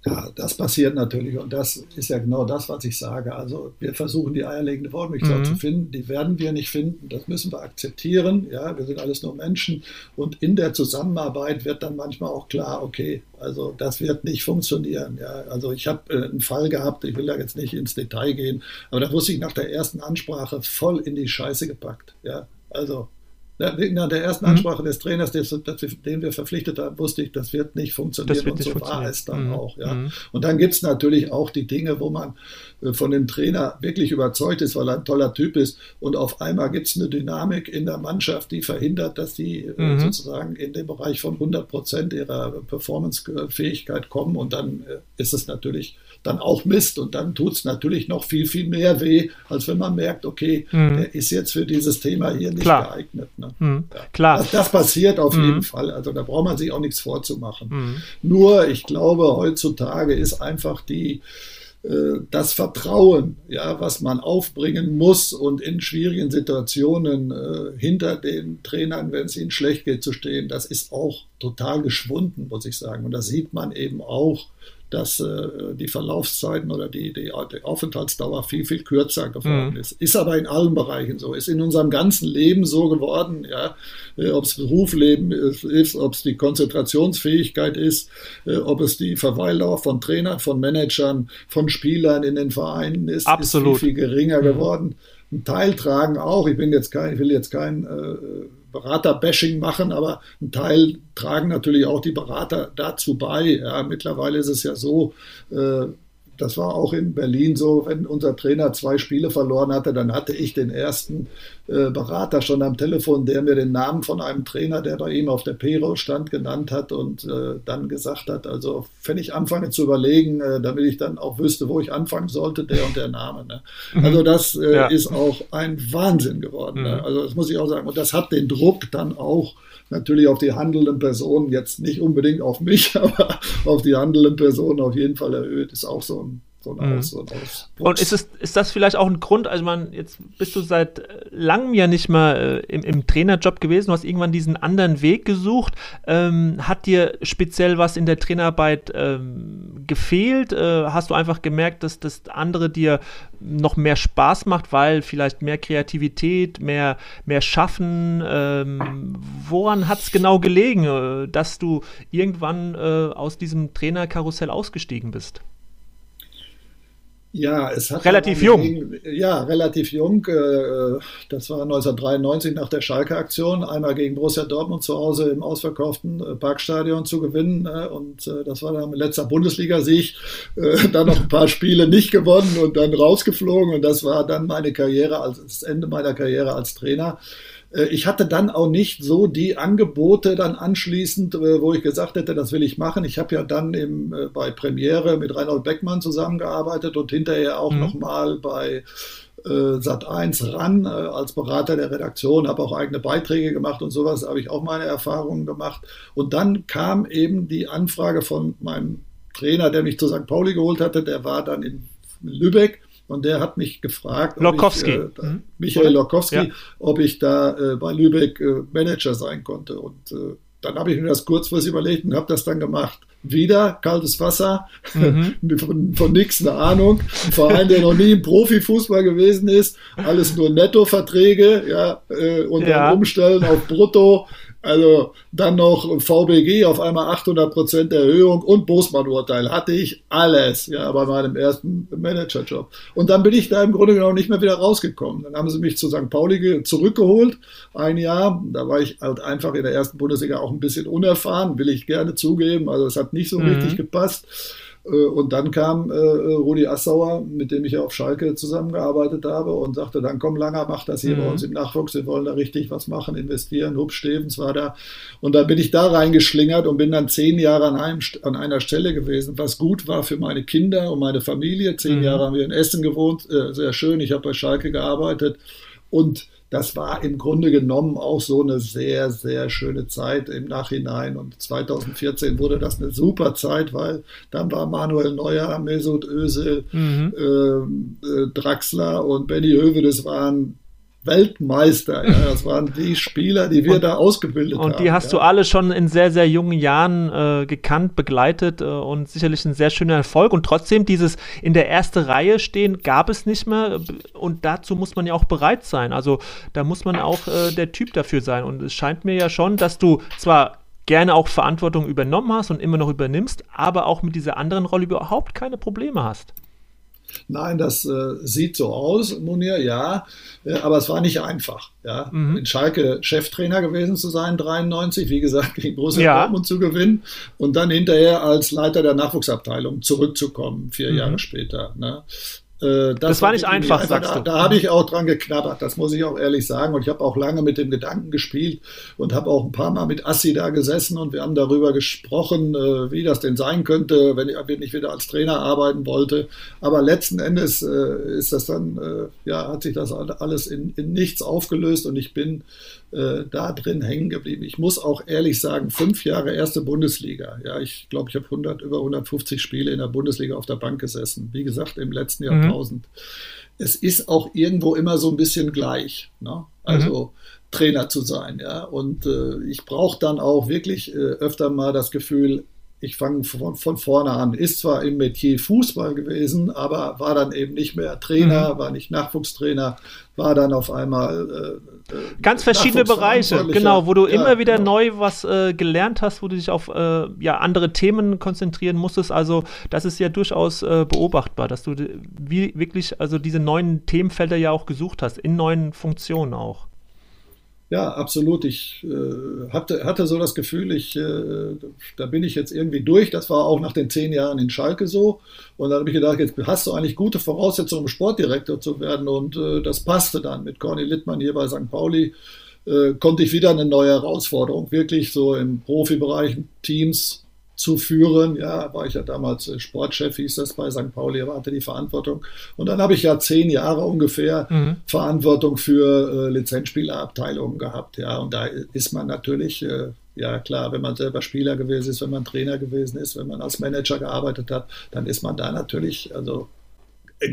[0.06, 3.36] Ja, das passiert natürlich und das ist ja genau das, was ich sage.
[3.36, 5.46] Also wir versuchen die eierlegende Wollmilchsau mhm.
[5.46, 8.48] zu finden, die werden wir nicht finden, das müssen wir akzeptieren.
[8.50, 9.84] Ja, wir sind alles nur Menschen
[10.16, 15.18] und in der Zusammenarbeit wird dann manchmal auch klar, okay, also das wird nicht funktionieren.
[15.20, 18.34] Ja, also ich habe äh, einen Fall gehabt, ich will da jetzt nicht ins Detail
[18.34, 22.16] gehen, aber da wusste ich nach der ersten Ansprache voll in die Scheiße gepackt.
[22.24, 23.10] Ja, also
[23.60, 24.52] nach der ersten mhm.
[24.52, 24.86] Ansprache mhm.
[24.86, 28.46] des Trainers, den wir verpflichtet haben, wusste ich, das wird nicht funktionieren.
[28.46, 29.54] Wird und so war es dann mhm.
[29.54, 29.78] auch.
[29.78, 29.94] Ja.
[29.94, 30.12] Mhm.
[30.32, 32.36] Und dann gibt es natürlich auch die Dinge, wo man
[32.94, 35.78] von dem Trainer wirklich überzeugt ist, weil er ein toller Typ ist.
[36.00, 39.82] Und auf einmal gibt es eine Dynamik in der Mannschaft, die verhindert, dass die äh,
[39.82, 40.00] mhm.
[40.00, 44.36] sozusagen in den Bereich von 100 Prozent ihrer Performance-Fähigkeit kommen.
[44.36, 47.00] Und dann äh, ist es natürlich dann auch Mist.
[47.00, 50.66] Und dann tut es natürlich noch viel, viel mehr weh, als wenn man merkt, okay,
[50.72, 50.98] mhm.
[50.98, 52.90] der ist jetzt für dieses Thema hier nicht Klar.
[52.90, 53.30] geeignet.
[53.38, 53.50] Ne?
[53.60, 53.84] Mhm.
[53.94, 54.02] Ja.
[54.14, 54.38] Klar.
[54.40, 55.46] Das, das, passiert auf mhm.
[55.46, 55.92] jeden Fall.
[55.92, 57.70] Also da braucht man sich auch nichts vorzumachen.
[57.70, 57.96] Mhm.
[58.22, 61.20] Nur, ich glaube, heutzutage ist einfach die, äh,
[62.30, 69.14] das Vertrauen, ja, was man aufbringen muss und in schwierigen Situationen äh, hinter den Trainern,
[69.14, 73.06] wenn es ihnen schlecht geht, zu stehen, das ist auch total geschwunden, muss ich sagen.
[73.06, 74.48] Und das sieht man eben auch
[74.90, 79.78] dass äh, die Verlaufszeiten oder die, die, die, Aufenthaltsdauer viel, viel kürzer geworden mhm.
[79.78, 79.92] ist.
[79.94, 83.76] Ist aber in allen Bereichen so, ist in unserem ganzen Leben so geworden, ja,
[84.18, 88.10] äh, ob es Berufsleben ist, ist ob es die Konzentrationsfähigkeit ist,
[88.46, 93.28] äh, ob es die Verweildauer von Trainern, von Managern, von Spielern in den Vereinen ist,
[93.28, 93.76] Absolut.
[93.76, 94.46] ist viel, viel geringer mhm.
[94.46, 94.96] geworden.
[95.32, 99.92] Ein Teil tragen auch, ich bin jetzt kein, ich will jetzt kein äh, Berater-Bashing machen,
[99.92, 103.58] aber ein Teil tragen natürlich auch die Berater dazu bei.
[103.58, 105.14] Ja, mittlerweile ist es ja so,
[105.52, 105.88] äh,
[106.38, 110.34] das war auch in Berlin so, wenn unser Trainer zwei Spiele verloren hatte, dann hatte
[110.34, 111.28] ich den ersten
[111.70, 115.44] Berater schon am Telefon, der mir den Namen von einem Trainer, der bei ihm auf
[115.44, 119.84] der Payroll stand, genannt hat und äh, dann gesagt hat, also wenn ich anfange zu
[119.84, 123.46] überlegen, äh, damit ich dann auch wüsste, wo ich anfangen sollte, der und der Name.
[123.46, 123.62] Ne?
[123.94, 124.06] Mhm.
[124.06, 124.88] Also das äh, ja.
[124.88, 126.82] ist auch ein Wahnsinn geworden.
[126.82, 126.90] Ne?
[126.90, 126.96] Mhm.
[126.96, 127.04] Ne?
[127.04, 127.88] Also das muss ich auch sagen.
[127.88, 129.56] Und das hat den Druck dann auch
[129.90, 134.80] natürlich auf die handelnden Personen, jetzt nicht unbedingt auf mich, aber auf die handelnden Personen
[134.80, 136.98] auf jeden Fall erhöht, ist auch so ein so ein mhm.
[136.98, 137.72] Aus, so Aus.
[137.80, 141.02] Und ist, es, ist das vielleicht auch ein Grund, also man, jetzt bist du seit
[141.32, 145.24] langem ja nicht mehr äh, im, im, Trainerjob gewesen, du hast irgendwann diesen anderen Weg
[145.24, 145.76] gesucht.
[146.06, 150.52] Ähm, hat dir speziell was in der Trainerarbeit ähm, gefehlt?
[150.52, 153.00] Äh, hast du einfach gemerkt, dass das andere dir
[153.40, 158.22] noch mehr Spaß macht, weil vielleicht mehr Kreativität, mehr, mehr Schaffen?
[158.26, 159.16] Ähm,
[159.48, 165.42] woran hat es genau gelegen, äh, dass du irgendwann äh, aus diesem Trainerkarussell ausgestiegen bist?
[167.32, 168.96] Ja, es hat relativ jung.
[169.04, 170.26] Ja, relativ jung.
[170.26, 176.22] Äh, das war 1993 nach der Schalke-Aktion, einmal gegen Borussia Dortmund zu Hause im ausverkauften
[176.22, 177.68] äh, Parkstadion zu gewinnen.
[177.68, 180.16] Äh, und das war dann letzter Bundesliga-Sieg.
[180.92, 183.76] Dann noch ein paar Spiele nicht gewonnen und dann rausgeflogen.
[183.76, 187.20] Und das war dann meine Karriere, als das Ende meiner Karriere als Trainer.
[187.72, 192.16] Äh, ich hatte dann auch nicht so die Angebote dann anschließend, äh, wo ich gesagt
[192.16, 193.04] hätte, das will ich machen.
[193.04, 197.72] Ich habe ja dann im, äh, bei Premiere mit Reinhold Beckmann zusammengearbeitet und hinterher auch
[197.72, 197.80] mhm.
[197.80, 198.84] nochmal bei
[199.42, 204.42] Sat 1 ran als Berater der Redaktion, habe auch eigene Beiträge gemacht und sowas, habe
[204.42, 205.82] ich auch meine Erfahrungen gemacht.
[206.14, 209.00] Und dann kam eben die Anfrage von meinem
[209.34, 210.28] Trainer, der mich zu St.
[210.28, 211.88] Pauli geholt hatte, der war dann in
[212.22, 214.92] Lübeck und der hat mich gefragt, Lokowski.
[214.92, 215.44] Ich, äh, mhm.
[215.58, 216.46] Michael Lokowski, ja.
[216.78, 219.80] ob ich da äh, bei Lübeck äh, Manager sein konnte.
[219.80, 220.14] Und
[220.62, 223.00] dann habe ich mir das kurzfristig überlegt und habe das dann gemacht.
[223.24, 225.36] Wieder kaltes Wasser, mhm.
[225.58, 227.02] von, von nichts eine Ahnung.
[227.26, 232.02] Ein Verein, der noch nie im Profifußball gewesen ist, alles nur Nettoverträge, ja,
[232.48, 232.90] und ja.
[232.90, 234.28] dann umstellen auf Brutto.
[234.62, 240.92] Also dann noch VBG auf einmal 800 Prozent Erhöhung und Bosmann-Urteil hatte ich alles, ja,
[240.92, 242.70] bei meinem ersten Managerjob.
[242.94, 245.24] Und dann bin ich da im Grunde genommen nicht mehr wieder rausgekommen.
[245.24, 246.10] Dann haben sie mich zu St.
[246.10, 247.38] Pauli zurückgeholt,
[247.74, 248.44] ein Jahr.
[248.52, 251.88] Da war ich halt einfach in der ersten Bundesliga auch ein bisschen unerfahren, will ich
[251.88, 252.68] gerne zugeben.
[252.68, 253.48] Also es hat nicht so mhm.
[253.48, 254.28] richtig gepasst.
[254.92, 259.54] Äh, und dann kam äh, Rudi Assauer, mit dem ich ja auf Schalke zusammengearbeitet habe,
[259.54, 261.22] und sagte, dann komm Langer, mach das hier mhm.
[261.22, 263.78] bei uns im Nachwuchs, wir wollen da richtig was machen, investieren.
[263.78, 264.76] Hub Stevens war da.
[265.22, 268.60] Und dann bin ich da reingeschlingert und bin dann zehn Jahre an, einem, an einer
[268.60, 271.76] Stelle gewesen, was gut war für meine Kinder und meine Familie.
[271.78, 272.04] Zehn mhm.
[272.04, 274.00] Jahre haben wir in Essen gewohnt, äh, sehr schön.
[274.00, 275.38] Ich habe bei Schalke gearbeitet
[275.90, 281.16] und das war im Grunde genommen auch so eine sehr, sehr schöne Zeit im Nachhinein.
[281.16, 287.14] Und 2014 wurde das eine super Zeit, weil dann war Manuel Neuer, Mesut Özil, mhm.
[287.18, 290.58] Ähm, äh, Draxler und Benny Höwe, das waren
[291.10, 292.08] Weltmeister.
[292.08, 294.72] Ja, das waren die Spieler, die wir und, da ausgebildet haben.
[294.72, 295.18] Und die hast ja.
[295.18, 299.54] du alle schon in sehr, sehr jungen Jahren äh, gekannt, begleitet äh, und sicherlich ein
[299.54, 300.34] sehr schöner Erfolg.
[300.34, 303.80] Und trotzdem, dieses in der ersten Reihe stehen, gab es nicht mehr.
[304.14, 305.94] Und dazu muss man ja auch bereit sein.
[305.94, 306.20] Also
[306.54, 308.44] da muss man auch äh, der Typ dafür sein.
[308.44, 312.60] Und es scheint mir ja schon, dass du zwar gerne auch Verantwortung übernommen hast und
[312.62, 316.34] immer noch übernimmst, aber auch mit dieser anderen Rolle überhaupt keine Probleme hast.
[317.28, 320.06] Nein, das äh, sieht so aus, Munir, ja,
[320.46, 321.72] äh, aber es war nicht einfach.
[321.84, 322.10] Ja.
[322.12, 322.38] Mhm.
[322.38, 326.20] In Schalke Cheftrainer gewesen zu sein, 93, wie gesagt, gegen Borussia ja.
[326.22, 327.04] Dortmund zu gewinnen
[327.38, 330.98] und dann hinterher als Leiter der Nachwuchsabteilung zurückzukommen, vier mhm.
[330.98, 331.74] Jahre später.
[331.78, 332.04] Ne.
[332.62, 334.24] Äh, das, das, war nicht einfach, einfach, sagst da, du.
[334.24, 336.74] Da, habe ich auch dran geknabbert, das muss ich auch ehrlich sagen.
[336.74, 338.60] Und ich habe auch lange mit dem Gedanken gespielt
[338.98, 342.56] und habe auch ein paar Mal mit Assi da gesessen und wir haben darüber gesprochen,
[342.56, 346.28] äh, wie das denn sein könnte, wenn ich nicht wieder als Trainer arbeiten wollte.
[346.60, 348.80] Aber letzten Endes äh, ist das dann,
[349.26, 352.44] ja, hat sich das alles in, in nichts aufgelöst und ich bin
[352.92, 354.44] äh, da drin hängen geblieben.
[354.44, 357.40] Ich muss auch ehrlich sagen, fünf Jahre erste Bundesliga.
[357.44, 360.82] Ja, ich glaube, ich habe 100, über 150 Spiele in der Bundesliga auf der Bank
[360.82, 361.30] gesessen.
[361.32, 362.44] Wie gesagt, im letzten mhm.
[362.44, 362.86] Jahrtausend.
[363.58, 366.12] Es ist auch irgendwo immer so ein bisschen gleich.
[366.20, 366.46] Ne?
[366.64, 367.10] Also mhm.
[367.52, 368.40] Trainer zu sein.
[368.42, 372.46] Ja, und äh, ich brauche dann auch wirklich äh, öfter mal das Gefühl,
[372.82, 374.34] ich fange von, von, vorne an.
[374.34, 378.60] Ist zwar im Metier Fußball gewesen, aber war dann eben nicht mehr Trainer, mhm.
[378.60, 379.76] war nicht Nachwuchstrainer,
[380.16, 381.60] war dann auf einmal.
[381.92, 384.76] Äh, äh Ganz verschiedene Bereiche, genau, wo du ja, immer wieder genau.
[384.76, 389.12] neu was äh, gelernt hast, wo du dich auf äh, ja, andere Themen konzentrieren musstest.
[389.12, 391.76] Also, das ist ja durchaus äh, beobachtbar, dass du
[392.18, 396.69] wie, wirklich also diese neuen Themenfelder ja auch gesucht hast, in neuen Funktionen auch.
[397.70, 398.46] Ja, absolut.
[398.46, 401.56] Ich äh, hatte, hatte so das Gefühl, ich, äh,
[401.98, 403.12] da bin ich jetzt irgendwie durch.
[403.12, 405.22] Das war auch nach den zehn Jahren in Schalke so.
[405.58, 409.08] Und dann habe ich gedacht, jetzt hast du eigentlich gute Voraussetzungen, um Sportdirektor zu werden.
[409.08, 410.44] Und äh, das passte dann.
[410.44, 411.70] Mit Corny Littmann hier bei St.
[411.70, 412.16] Pauli
[412.66, 414.72] äh, konnte ich wieder eine neue Herausforderung.
[414.72, 417.24] Wirklich so im Profibereich Teams
[417.60, 418.38] zu führen.
[418.38, 420.94] Ja, war ich ja damals äh, Sportchef, hieß das bei St.
[420.94, 422.26] Pauli, er hatte die Verantwortung.
[422.56, 424.78] Und dann habe ich ja zehn Jahre ungefähr mhm.
[424.88, 427.98] Verantwortung für äh, Lizenzspielerabteilungen gehabt.
[427.98, 432.02] Ja, und da ist man natürlich, äh, ja klar, wenn man selber Spieler gewesen ist,
[432.02, 435.52] wenn man Trainer gewesen ist, wenn man als Manager gearbeitet hat, dann ist man da
[435.52, 436.48] natürlich, also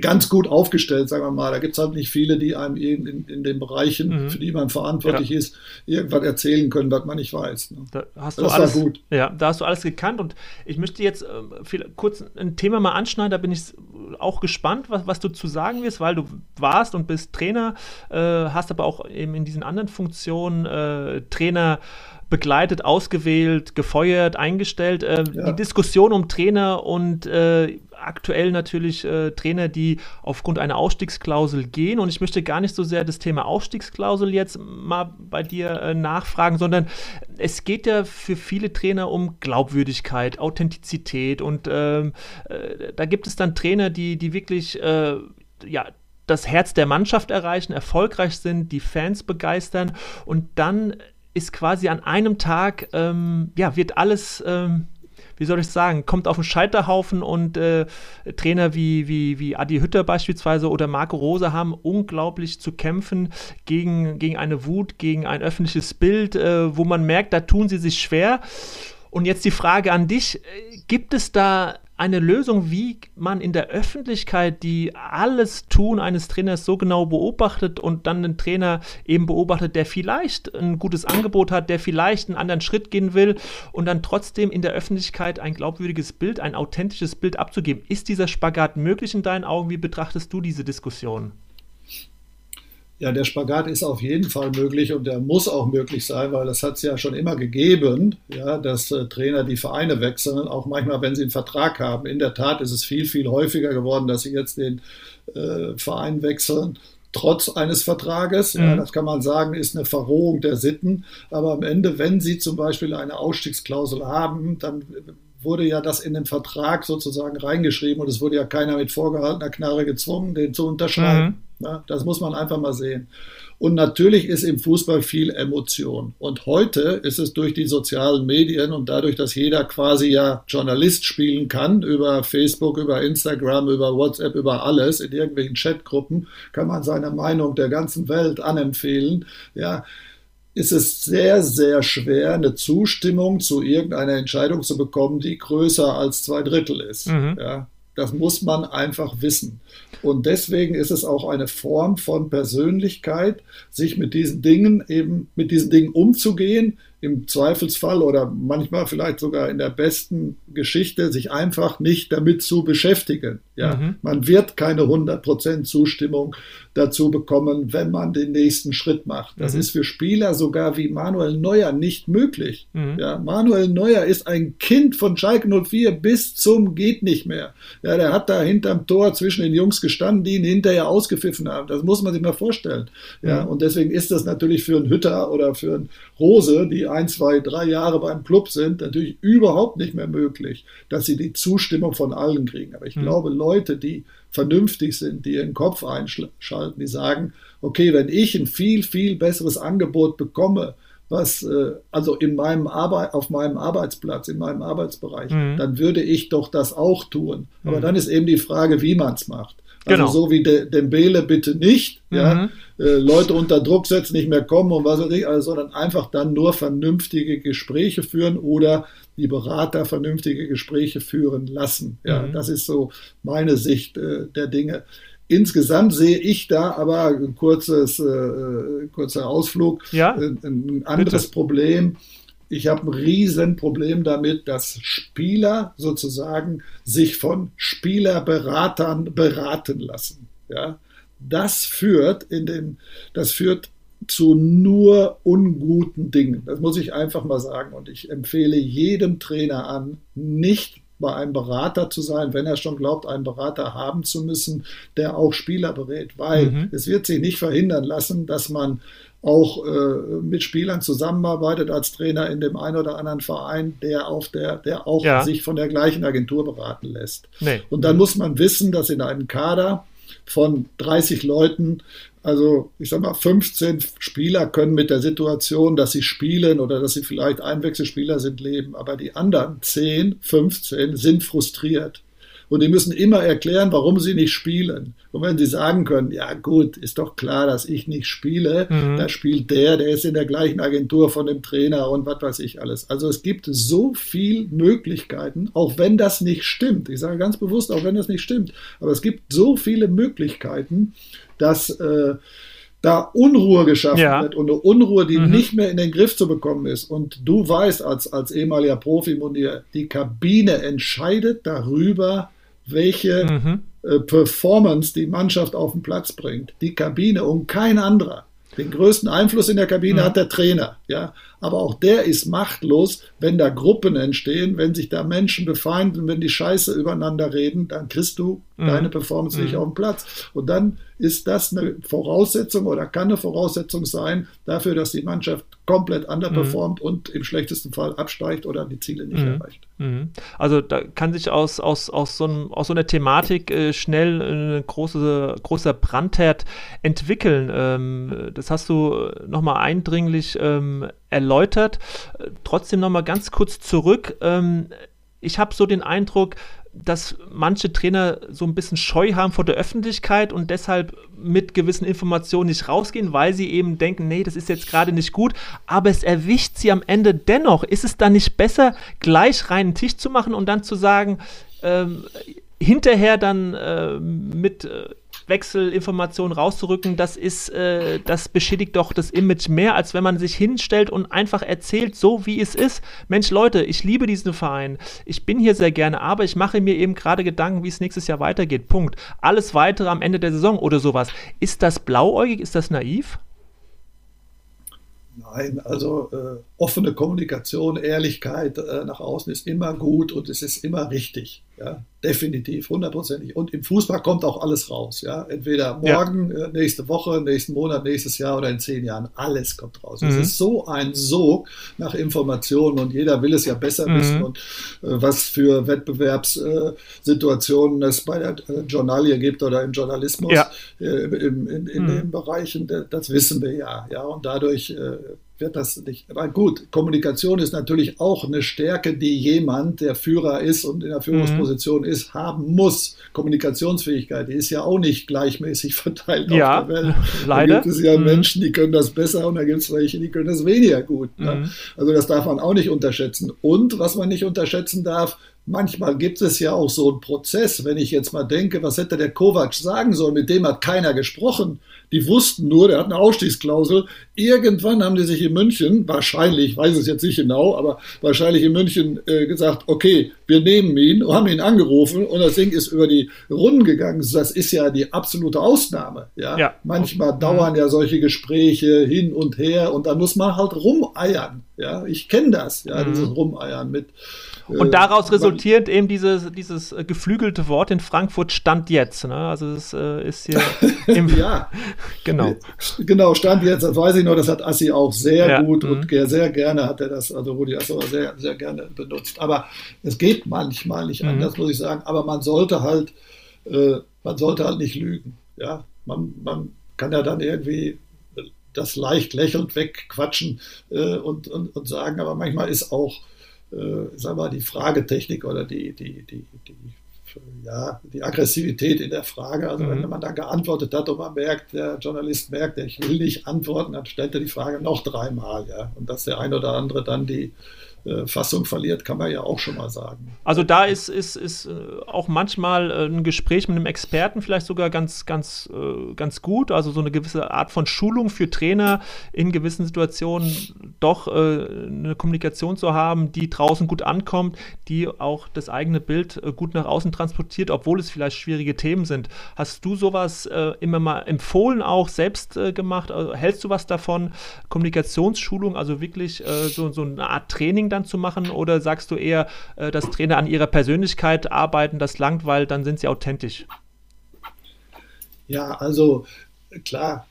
[0.01, 1.53] ganz gut aufgestellt, sagen wir mal.
[1.53, 4.30] Da gibt es halt nicht viele, die einem in, in, in den Bereichen, mhm.
[4.30, 5.39] für die man verantwortlich ja.
[5.39, 5.57] ist,
[5.87, 7.70] irgendwas erzählen können, was man nicht weiß.
[7.70, 7.84] Ne?
[7.93, 9.01] Da hast das du alles, gut.
[9.11, 10.34] Ja, da hast du alles gekannt und
[10.64, 13.74] ich möchte jetzt äh, viel, kurz ein Thema mal anschneiden, da bin ich
[14.18, 16.24] auch gespannt, was, was du zu sagen wirst, weil du
[16.59, 17.74] warst und bist Trainer,
[18.11, 21.78] äh, hast aber auch eben in diesen anderen Funktionen äh, Trainer
[22.28, 25.03] begleitet, ausgewählt, gefeuert, eingestellt.
[25.03, 25.51] Äh, ja.
[25.51, 31.99] Die Diskussion um Trainer und äh, aktuell natürlich äh, Trainer, die aufgrund einer Ausstiegsklausel gehen.
[31.99, 35.95] Und ich möchte gar nicht so sehr das Thema Ausstiegsklausel jetzt mal bei dir äh,
[35.95, 36.87] nachfragen, sondern
[37.39, 41.43] es geht ja für viele Trainer um Glaubwürdigkeit, Authentizität.
[41.43, 42.13] Und ähm,
[42.49, 45.17] äh, da gibt es dann Trainer, die, die wirklich äh,
[45.65, 45.87] ja,
[46.27, 49.93] das Herz der Mannschaft erreichen, erfolgreich sind, die Fans begeistern
[50.25, 50.97] und dann
[51.35, 54.89] ist quasi an einem Tag, ähm, ja, wird alles ähm,
[55.37, 57.87] wie soll ich sagen, kommt auf den Scheiterhaufen und äh,
[58.37, 63.32] Trainer wie, wie, wie Adi Hütter beispielsweise oder Marco Rose haben unglaublich zu kämpfen
[63.64, 67.78] gegen, gegen eine Wut, gegen ein öffentliches Bild, äh, wo man merkt, da tun sie
[67.78, 68.41] sich schwer.
[69.11, 70.41] Und jetzt die Frage an dich,
[70.89, 76.65] gibt es da eine Lösung, wie man in der Öffentlichkeit die alles Tun eines Trainers
[76.65, 81.71] so genau beobachtet und dann einen Trainer eben beobachtet, der vielleicht ein gutes Angebot hat,
[81.71, 83.37] der vielleicht einen anderen Schritt gehen will
[83.73, 87.83] und dann trotzdem in der Öffentlichkeit ein glaubwürdiges Bild, ein authentisches Bild abzugeben.
[87.89, 89.71] Ist dieser Spagat möglich in deinen Augen?
[89.71, 91.33] Wie betrachtest du diese Diskussion?
[92.99, 96.47] Ja, der Spagat ist auf jeden Fall möglich und der muss auch möglich sein, weil
[96.47, 100.65] das hat es ja schon immer gegeben, ja, dass äh, Trainer die Vereine wechseln, auch
[100.65, 102.07] manchmal, wenn sie einen Vertrag haben.
[102.07, 104.81] In der Tat ist es viel, viel häufiger geworden, dass sie jetzt den
[105.35, 106.79] äh, Verein wechseln,
[107.13, 108.55] trotz eines Vertrages.
[108.55, 108.63] Mhm.
[108.63, 111.05] Ja, das kann man sagen, ist eine Verrohung der Sitten.
[111.31, 114.85] Aber am Ende, wenn sie zum Beispiel eine Ausstiegsklausel haben, dann
[115.43, 119.51] wurde ja das in den Vertrag sozusagen reingeschrieben und es wurde ja keiner mit vorgehaltener
[119.51, 121.27] Knarre gezwungen, den zu unterschreiben.
[121.27, 121.46] Mhm.
[121.59, 123.09] Ja, das muss man einfach mal sehen.
[123.59, 126.15] Und natürlich ist im Fußball viel Emotion.
[126.19, 131.07] Und heute ist es durch die sozialen Medien und dadurch, dass jeder quasi ja Journalist
[131.07, 136.83] spielen kann, über Facebook, über Instagram, über WhatsApp, über alles, in irgendwelchen Chatgruppen, kann man
[136.83, 139.25] seine Meinung der ganzen Welt anempfehlen.
[139.55, 139.85] Ja,
[140.53, 146.23] ist es sehr, sehr schwer, eine Zustimmung zu irgendeiner Entscheidung zu bekommen, die größer als
[146.23, 147.09] zwei Drittel ist.
[147.09, 147.37] Mhm.
[147.39, 149.61] Ja, das muss man einfach wissen.
[150.03, 155.51] Und deswegen ist es auch eine Form von Persönlichkeit, sich mit diesen Dingen eben, mit
[155.51, 161.79] diesen Dingen umzugehen, im Zweifelsfall oder manchmal vielleicht sogar in der besten Geschichte, sich einfach
[161.79, 163.41] nicht damit zu beschäftigen.
[163.55, 163.97] Ja, mhm.
[164.03, 166.35] man wird keine 100% Zustimmung
[166.77, 169.41] dazu bekommen, wenn man den nächsten Schritt macht.
[169.41, 169.61] Das mhm.
[169.61, 172.68] ist für Spieler sogar wie Manuel Neuer nicht möglich.
[172.74, 172.97] Mhm.
[172.99, 177.55] Ja, Manuel Neuer ist ein Kind von Schalke 04 bis zum geht nicht mehr.
[177.83, 181.66] Ja, der hat da hinterm Tor zwischen den Jungs gestanden, die ihn hinterher ausgepfiffen haben.
[181.68, 182.91] Das muss man sich mal vorstellen.
[183.22, 183.49] Ja, mhm.
[183.49, 185.89] und deswegen ist das natürlich für einen Hütter oder für einen
[186.20, 191.07] Rose, die ein, zwei, drei Jahre beim Club sind, natürlich überhaupt nicht mehr möglich, dass
[191.07, 192.74] sie die Zustimmung von allen kriegen.
[192.74, 193.03] Aber ich mhm.
[193.03, 194.05] glaube, Leute, die
[194.37, 199.59] vernünftig sind, die ihren Kopf einschalten, die sagen, okay, wenn ich ein viel, viel besseres
[199.59, 200.74] Angebot bekomme,
[201.09, 205.57] was äh, also in meinem Arbeit, auf meinem Arbeitsplatz, in meinem Arbeitsbereich, mhm.
[205.57, 207.49] dann würde ich doch das auch tun.
[207.64, 207.82] Aber mhm.
[207.82, 209.57] dann ist eben die Frage, wie man es macht.
[209.84, 210.11] Also genau.
[210.11, 212.16] so wie De Dembele bitte nicht, mhm.
[212.16, 215.72] ja, äh, Leute unter Druck setzen, nicht mehr kommen und was weiß ich, also, sondern
[215.74, 218.87] einfach dann nur vernünftige Gespräche führen oder
[219.17, 221.99] die Berater vernünftige Gespräche führen lassen.
[222.05, 222.33] Ja, mhm.
[222.33, 222.91] das ist so
[223.23, 224.85] meine Sicht äh, der Dinge.
[225.29, 231.33] Insgesamt sehe ich da aber ein kurzes, äh, kurzer Ausflug, ja, äh, ein anderes bitte.
[231.33, 231.97] Problem
[232.49, 240.29] ich habe ein Riesenproblem damit, dass Spieler sozusagen sich von Spielerberatern beraten lassen.
[240.49, 240.79] Ja,
[241.19, 242.79] das führt in den,
[243.14, 243.71] das führt
[244.09, 246.43] zu nur unguten Dingen.
[246.47, 247.75] Das muss ich einfach mal sagen.
[247.75, 252.77] Und ich empfehle jedem Trainer an, nicht bei einem Berater zu sein, wenn er schon
[252.77, 254.65] glaubt, einen Berater haben zu müssen,
[254.97, 256.69] der auch Spieler berät, weil mhm.
[256.73, 258.81] es wird sich nicht verhindern lassen, dass man
[259.23, 264.29] auch äh, mit Spielern zusammenarbeitet als Trainer in dem einen oder anderen Verein, der auf
[264.29, 265.25] der, der auch ja.
[265.25, 267.29] sich von der gleichen Agentur beraten lässt.
[267.41, 267.63] Nee.
[267.69, 269.85] Und dann muss man wissen, dass in einem Kader
[270.25, 271.79] von 30 Leuten
[272.27, 276.95] also ich sag mal, 15 Spieler können mit der Situation, dass sie spielen oder dass
[276.95, 278.74] sie vielleicht Einwechselspieler sind, leben.
[278.74, 282.03] Aber die anderen 10, 15 sind frustriert.
[282.49, 284.95] Und die müssen immer erklären, warum sie nicht spielen.
[285.11, 288.97] Und wenn sie sagen können, ja gut, ist doch klar, dass ich nicht spiele, mhm.
[288.97, 292.39] da spielt der, der ist in der gleichen Agentur von dem Trainer und was weiß
[292.39, 292.89] ich alles.
[292.89, 296.89] Also es gibt so viel Möglichkeiten, auch wenn das nicht stimmt.
[296.89, 298.53] Ich sage ganz bewusst, auch wenn das nicht stimmt.
[298.81, 300.95] Aber es gibt so viele Möglichkeiten,
[301.39, 302.15] dass äh,
[302.83, 304.23] da Unruhe geschaffen ja.
[304.23, 305.31] wird und eine Unruhe, die mhm.
[305.31, 306.85] nicht mehr in den Griff zu bekommen ist.
[306.85, 309.21] Und du weißt als, als ehemaliger Profi,
[309.75, 312.31] die Kabine entscheidet darüber,
[312.67, 313.62] welche mhm.
[313.83, 316.55] äh, Performance die Mannschaft auf den Platz bringt.
[316.61, 318.27] Die Kabine und kein anderer.
[318.57, 320.05] Den größten Einfluss in der Kabine mhm.
[320.05, 321.14] hat der Trainer, ja.
[321.41, 326.20] Aber auch der ist machtlos, wenn da Gruppen entstehen, wenn sich da Menschen befeinden, wenn
[326.20, 328.66] die Scheiße übereinander reden, dann kriegst du mhm.
[328.66, 329.59] deine Performance nicht mhm.
[329.59, 330.30] auf den Platz.
[330.32, 335.45] Und dann ist das eine Voraussetzung oder kann eine Voraussetzung sein dafür, dass die Mannschaft
[335.66, 336.87] komplett underperformt mhm.
[336.87, 339.34] und im schlechtesten Fall absteigt oder die Ziele nicht mhm.
[339.34, 339.68] erreicht.
[339.78, 340.11] Mhm.
[340.39, 344.22] Also da kann sich aus, aus, aus, so, einem, aus so einer Thematik äh, schnell
[344.22, 346.47] ein große, großer Brandherd
[346.82, 347.51] entwickeln.
[347.53, 350.76] Ähm, das hast du nochmal eindringlich ähm,
[351.11, 351.79] erläutert.
[352.18, 354.16] Äh, trotzdem nochmal ganz kurz zurück.
[354.20, 354.68] Ähm,
[355.20, 356.37] ich habe so den Eindruck,
[356.85, 361.85] dass manche Trainer so ein bisschen Scheu haben vor der Öffentlichkeit und deshalb mit gewissen
[361.85, 365.33] Informationen nicht rausgehen, weil sie eben denken, nee, das ist jetzt gerade nicht gut,
[365.66, 367.64] aber es erwischt sie am Ende dennoch.
[367.64, 371.18] Ist es dann nicht besser, gleich reinen Tisch zu machen und dann zu sagen,
[371.62, 372.05] ähm,
[372.61, 374.89] hinterher dann äh, mit äh,
[375.27, 380.35] Wechselinformationen rauszurücken, das ist, äh, das beschädigt doch das Image mehr, als wenn man sich
[380.35, 382.83] hinstellt und einfach erzählt, so wie es ist.
[383.09, 384.79] Mensch, Leute, ich liebe diesen Verein.
[385.05, 388.07] Ich bin hier sehr gerne, aber ich mache mir eben gerade Gedanken, wie es nächstes
[388.07, 388.68] Jahr weitergeht.
[388.68, 388.97] Punkt.
[389.20, 391.09] Alles weitere am Ende der Saison oder sowas.
[391.41, 392.41] Ist das blauäugig?
[392.41, 393.18] Ist das naiv?
[395.16, 400.62] Nein, also äh, offene Kommunikation, Ehrlichkeit äh, nach außen ist immer gut und es ist
[400.62, 401.43] immer richtig.
[401.57, 403.35] Ja, definitiv, hundertprozentig.
[403.37, 405.01] Und im Fußball kommt auch alles raus.
[405.01, 406.45] Ja, entweder morgen, ja.
[406.47, 409.09] Äh, nächste Woche, nächsten Monat, nächstes Jahr oder in zehn Jahren.
[409.15, 410.03] Alles kommt raus.
[410.03, 410.09] Mhm.
[410.09, 413.99] Es ist so ein Sog nach Informationen und jeder will es ja besser mhm.
[413.99, 414.41] wissen und äh,
[414.83, 420.51] was für Wettbewerbssituationen es bei der äh, Journalie gibt oder im Journalismus ja.
[420.81, 421.89] äh, in, in, in mhm.
[421.89, 423.87] den Bereichen, das wissen wir ja.
[423.91, 424.99] Ja, und dadurch äh,
[425.39, 426.11] wird das nicht.
[426.11, 430.91] Aber gut, Kommunikation ist natürlich auch eine Stärke, die jemand, der Führer ist und in
[430.91, 431.86] der Führungsposition mhm.
[431.87, 432.97] Ist, haben muss.
[433.12, 436.95] Kommunikationsfähigkeit, die ist ja auch nicht gleichmäßig verteilt ja, auf der Welt.
[437.26, 437.55] Leider.
[437.55, 438.05] Da gibt es ja mhm.
[438.05, 441.18] Menschen, die können das besser und da gibt es welche, die können das weniger gut.
[441.18, 441.34] Ne?
[441.34, 441.51] Mhm.
[441.76, 443.32] Also das darf man auch nicht unterschätzen.
[443.41, 445.16] Und was man nicht unterschätzen darf,
[445.49, 448.97] Manchmal gibt es ja auch so einen Prozess, wenn ich jetzt mal denke, was hätte
[448.97, 451.61] der Kovac sagen sollen, mit dem hat keiner gesprochen.
[451.93, 453.85] Die wussten nur, der hat eine Ausstiegsklausel.
[454.17, 458.53] Irgendwann haben die sich in München, wahrscheinlich, weiß es jetzt nicht genau, aber wahrscheinlich in
[458.53, 462.73] München äh, gesagt, okay, wir nehmen ihn und haben ihn angerufen und das Ding ist
[462.73, 464.05] über die Runden gegangen.
[464.13, 466.09] Das ist ja die absolute Ausnahme.
[466.17, 466.55] Ja, ja.
[466.65, 467.21] manchmal mhm.
[467.21, 471.46] dauern ja solche Gespräche hin und her und da muss man halt rumeiern.
[471.57, 472.93] Ja, ich kenne das, ja, mhm.
[472.93, 473.89] dieses Rumeiern mit
[474.49, 479.05] und daraus resultiert eben dieses, dieses äh, geflügelte Wort in Frankfurt Stand jetzt.
[479.05, 479.15] Ne?
[479.15, 480.41] Also es äh, ist hier
[480.87, 481.51] im Ja,
[482.05, 482.37] genau.
[482.79, 485.91] Genau, Stand jetzt, das weiß ich noch, das hat Assi auch sehr ja, gut und
[485.91, 486.07] mhm.
[486.07, 489.19] sehr gerne hat er das, also Rudi Assauer sehr, sehr gerne benutzt.
[489.19, 489.47] Aber
[489.83, 491.11] es geht manchmal nicht mhm.
[491.11, 491.83] anders, muss ich sagen.
[491.85, 492.93] Aber man sollte halt,
[493.45, 495.17] äh, man sollte halt nicht lügen.
[495.37, 497.79] Ja, man, man kann ja dann irgendwie
[498.57, 500.41] das leicht lächelnd wegquatschen
[500.71, 503.03] äh, und, und, und sagen, aber manchmal ist auch
[503.53, 506.57] äh, sagen wir, die Fragetechnik oder die, die, die, die,
[507.45, 509.49] ja, die Aggressivität in der Frage.
[509.49, 509.83] Also mhm.
[509.83, 513.73] wenn man da geantwortet hat und man merkt, der Journalist merkt, ich will nicht antworten,
[513.73, 515.73] dann stellt er die Frage noch dreimal, ja.
[515.77, 517.33] Und dass der ein oder andere dann die
[518.07, 520.16] Fassung verliert, kann man ja auch schon mal sagen.
[520.24, 521.53] Also da ist, ist, ist äh,
[521.87, 525.49] auch manchmal äh, ein Gespräch mit einem Experten vielleicht sogar ganz, ganz,
[525.95, 526.51] ganz gut.
[526.51, 528.80] Also so eine gewisse Art von Schulung für Trainer
[529.12, 534.37] in gewissen Situationen doch eine Kommunikation zu haben, die draußen gut ankommt,
[534.68, 539.09] die auch das eigene Bild gut nach außen transportiert, obwohl es vielleicht schwierige Themen sind.
[539.37, 540.28] Hast du sowas
[540.61, 542.91] immer mal empfohlen, auch selbst gemacht?
[542.91, 544.12] Also hältst du was davon?
[544.49, 548.31] Kommunikationsschulung, also wirklich so, so eine Art Training dann zu machen?
[548.31, 552.64] Oder sagst du eher, äh, dass Trainer an ihrer Persönlichkeit arbeiten, das langt, weil dann
[552.64, 553.47] sind sie authentisch?
[555.29, 556.07] Ja, also
[556.64, 557.07] klar,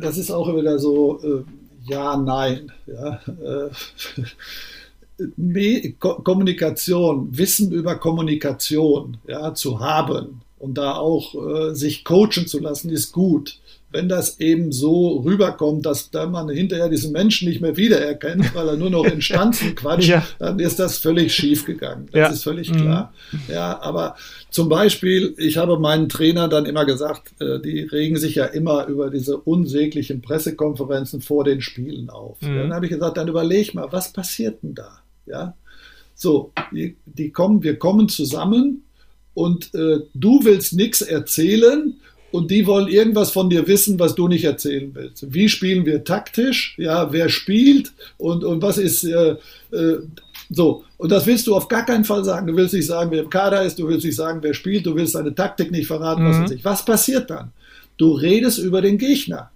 [0.00, 1.44] das ist auch wieder so, äh,
[1.90, 2.72] ja, nein.
[2.86, 3.70] Ja, äh,
[5.98, 12.90] Kommunikation, Wissen über Kommunikation ja, zu haben und da auch äh, sich coachen zu lassen,
[12.90, 13.58] ist gut
[13.92, 18.68] wenn das eben so rüberkommt, dass da man hinterher diesen Menschen nicht mehr wiedererkennt, weil
[18.68, 20.26] er nur noch in Stanzen quatscht, ja.
[20.38, 22.08] dann ist das völlig schief gegangen.
[22.12, 22.28] Das ja.
[22.28, 23.12] ist völlig klar.
[23.32, 23.38] Mhm.
[23.48, 24.16] Ja, aber
[24.50, 28.86] zum Beispiel, ich habe meinen Trainer dann immer gesagt, äh, die regen sich ja immer
[28.86, 32.40] über diese unsäglichen Pressekonferenzen vor den Spielen auf.
[32.42, 32.56] Mhm.
[32.56, 35.00] Dann habe ich gesagt, dann überleg mal, was passiert denn da?
[35.26, 35.54] Ja,
[36.14, 38.84] so, die, die kommen, wir kommen zusammen
[39.32, 41.94] und äh, du willst nichts erzählen
[42.32, 45.32] und die wollen irgendwas von dir wissen, was du nicht erzählen willst.
[45.32, 46.74] Wie spielen wir taktisch?
[46.78, 49.36] Ja, wer spielt und, und was ist äh,
[49.72, 49.98] äh,
[50.50, 50.84] so.
[50.96, 52.46] Und das willst du auf gar keinen Fall sagen.
[52.46, 54.94] Du willst nicht sagen, wer im Kader ist, du willst nicht sagen, wer spielt, du
[54.94, 56.28] willst deine Taktik nicht verraten, mhm.
[56.28, 56.64] was weiß ich.
[56.64, 57.52] Was passiert dann?
[57.96, 59.50] Du redest über den Gegner.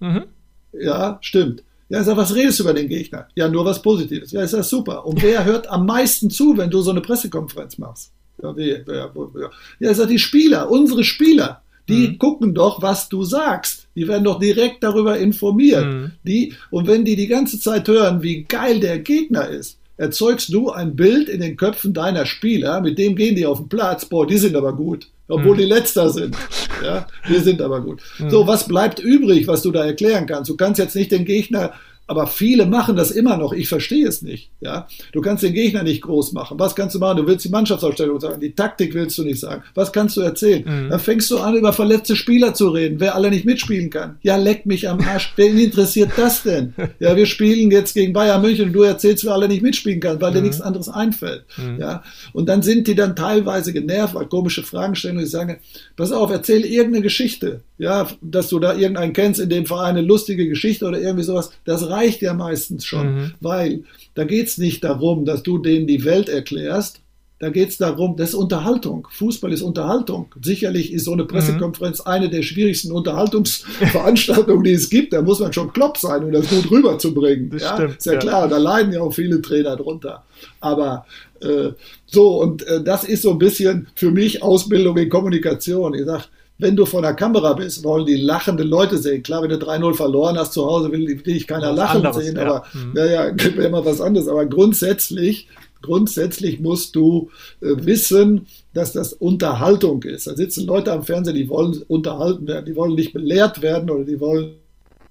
[0.00, 0.24] Mhm.
[0.72, 1.62] Ja, stimmt.
[1.88, 3.28] Ja, sag, was redest du über den Gegner?
[3.36, 4.32] Ja, nur was Positives.
[4.32, 5.06] Ja, ist das super.
[5.06, 8.10] Und wer hört am meisten zu, wenn du so eine Pressekonferenz machst?
[8.42, 9.50] Ja, wie, ja, ja.
[9.78, 11.62] ja sag, die Spieler, unsere Spieler.
[11.88, 12.18] Die mhm.
[12.18, 13.86] gucken doch, was du sagst.
[13.94, 15.86] Die werden doch direkt darüber informiert.
[15.86, 16.12] Mhm.
[16.24, 20.70] Die, und wenn die die ganze Zeit hören, wie geil der Gegner ist, erzeugst du
[20.70, 24.26] ein Bild in den Köpfen deiner Spieler, mit dem gehen die auf den Platz, boah,
[24.26, 25.60] die sind aber gut, obwohl mhm.
[25.60, 26.36] die Letzter sind.
[26.84, 28.02] Ja, die sind aber gut.
[28.18, 28.28] Mhm.
[28.28, 30.50] So, was bleibt übrig, was du da erklären kannst?
[30.50, 31.72] Du kannst jetzt nicht den Gegner
[32.06, 33.52] aber viele machen das immer noch.
[33.52, 34.50] Ich verstehe es nicht.
[34.60, 36.58] Ja, du kannst den Gegner nicht groß machen.
[36.58, 37.16] Was kannst du machen?
[37.18, 39.62] Du willst die Mannschaftsausstellung sagen, die Taktik willst du nicht sagen.
[39.74, 40.64] Was kannst du erzählen?
[40.64, 40.90] Mhm.
[40.90, 44.18] Dann fängst du an, über verletzte Spieler zu reden, wer alle nicht mitspielen kann.
[44.22, 45.32] Ja, leck mich am Arsch.
[45.36, 46.74] Wen interessiert das denn?
[46.98, 50.20] Ja, wir spielen jetzt gegen Bayern München und du erzählst, wer alle nicht mitspielen kann,
[50.20, 50.36] weil mhm.
[50.36, 51.44] dir nichts anderes einfällt.
[51.56, 51.78] Mhm.
[51.78, 52.02] Ja,
[52.32, 55.58] und dann sind die dann teilweise genervt, weil komische Fragen stellen und ich sage,
[55.96, 57.60] pass auf, erzähl irgendeine Geschichte.
[57.78, 61.50] Ja, dass du da irgendeinen kennst in dem Verein, eine lustige Geschichte oder irgendwie sowas.
[61.64, 63.32] Das reicht ja meistens schon, mhm.
[63.40, 63.84] weil
[64.14, 67.00] da geht es nicht darum, dass du denen die Welt erklärst.
[67.38, 69.06] Da geht es darum, das ist Unterhaltung.
[69.10, 70.34] Fußball ist Unterhaltung.
[70.42, 72.10] Sicherlich ist so eine Pressekonferenz mhm.
[72.10, 75.12] eine der schwierigsten Unterhaltungsveranstaltungen, die es gibt.
[75.12, 77.50] Da muss man schon klopp sein, um das gut rüberzubringen.
[77.50, 80.24] Das ja, stimmt, ist ja, ja, klar, da leiden ja auch viele Trainer drunter.
[80.60, 81.04] Aber
[81.40, 81.72] äh,
[82.06, 85.92] so, und äh, das ist so ein bisschen für mich Ausbildung in Kommunikation.
[85.92, 86.24] Ich sage,
[86.58, 89.22] wenn du vor der Kamera bist, wollen die lachende Leute sehen.
[89.22, 92.16] Klar, wenn du 3-0 verloren hast zu Hause, will, will ich keiner was lachen anderes,
[92.16, 92.42] sehen, ja.
[92.42, 92.92] aber mhm.
[92.96, 94.28] ja, ja, wäre immer was anderes.
[94.28, 95.48] Aber grundsätzlich,
[95.82, 97.30] grundsätzlich musst du
[97.60, 100.26] äh, wissen, dass das Unterhaltung ist.
[100.26, 104.04] Da sitzen Leute am Fernsehen, die wollen unterhalten werden, die wollen nicht belehrt werden oder
[104.04, 104.54] die wollen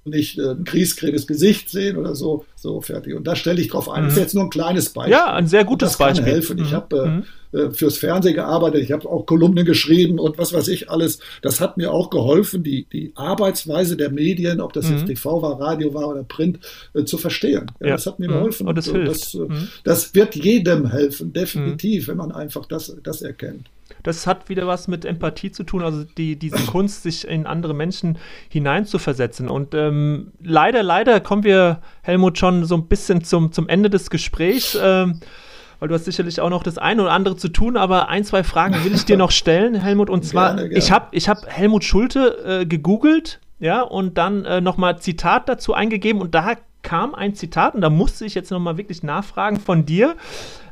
[0.06, 3.16] nicht äh, ein kriesgräbes Gesicht sehen oder so, so fertig.
[3.16, 4.04] Und da stelle ich drauf ein.
[4.04, 4.08] Mhm.
[4.08, 5.14] Das ist jetzt nur ein kleines Beispiel.
[5.14, 6.24] Ja, ein sehr gutes das Beispiel.
[6.24, 6.58] Kann helfen.
[6.60, 6.76] Ich mhm.
[6.76, 7.24] habe äh, mhm.
[7.56, 11.20] Äh, fürs Fernsehen gearbeitet, ich habe auch Kolumnen geschrieben und was weiß ich alles.
[11.42, 14.98] Das hat mir auch geholfen, die, die Arbeitsweise der Medien, ob das mhm.
[14.98, 16.60] jetzt TV war, Radio war oder Print,
[16.94, 17.72] äh, zu verstehen.
[17.80, 17.94] Ja, ja.
[17.94, 18.34] Das hat mir mhm.
[18.34, 18.68] geholfen.
[18.68, 19.70] Und das, und das, äh, mhm.
[19.86, 23.70] das, wird jedem helfen, definitiv, wenn man einfach das, das erkennt.
[24.04, 27.74] Das hat wieder was mit Empathie zu tun, also die, diese Kunst, sich in andere
[27.74, 28.18] Menschen
[28.50, 29.48] hineinzuversetzen.
[29.50, 34.10] Und ähm, leider, leider kommen wir, Helmut, schon so ein bisschen zum, zum Ende des
[34.10, 34.78] Gesprächs.
[34.82, 35.22] Ähm,
[35.80, 38.44] weil du hast sicherlich auch noch das eine oder andere zu tun, aber ein, zwei
[38.44, 40.10] Fragen will ich dir noch stellen, Helmut.
[40.10, 40.78] Und zwar, gerne, gerne.
[40.78, 45.74] ich habe ich hab Helmut Schulte äh, gegoogelt, ja, und dann äh, nochmal Zitat dazu
[45.74, 46.56] eingegeben und da
[46.86, 50.16] kam ein Zitat und da musste ich jetzt nochmal wirklich nachfragen von dir.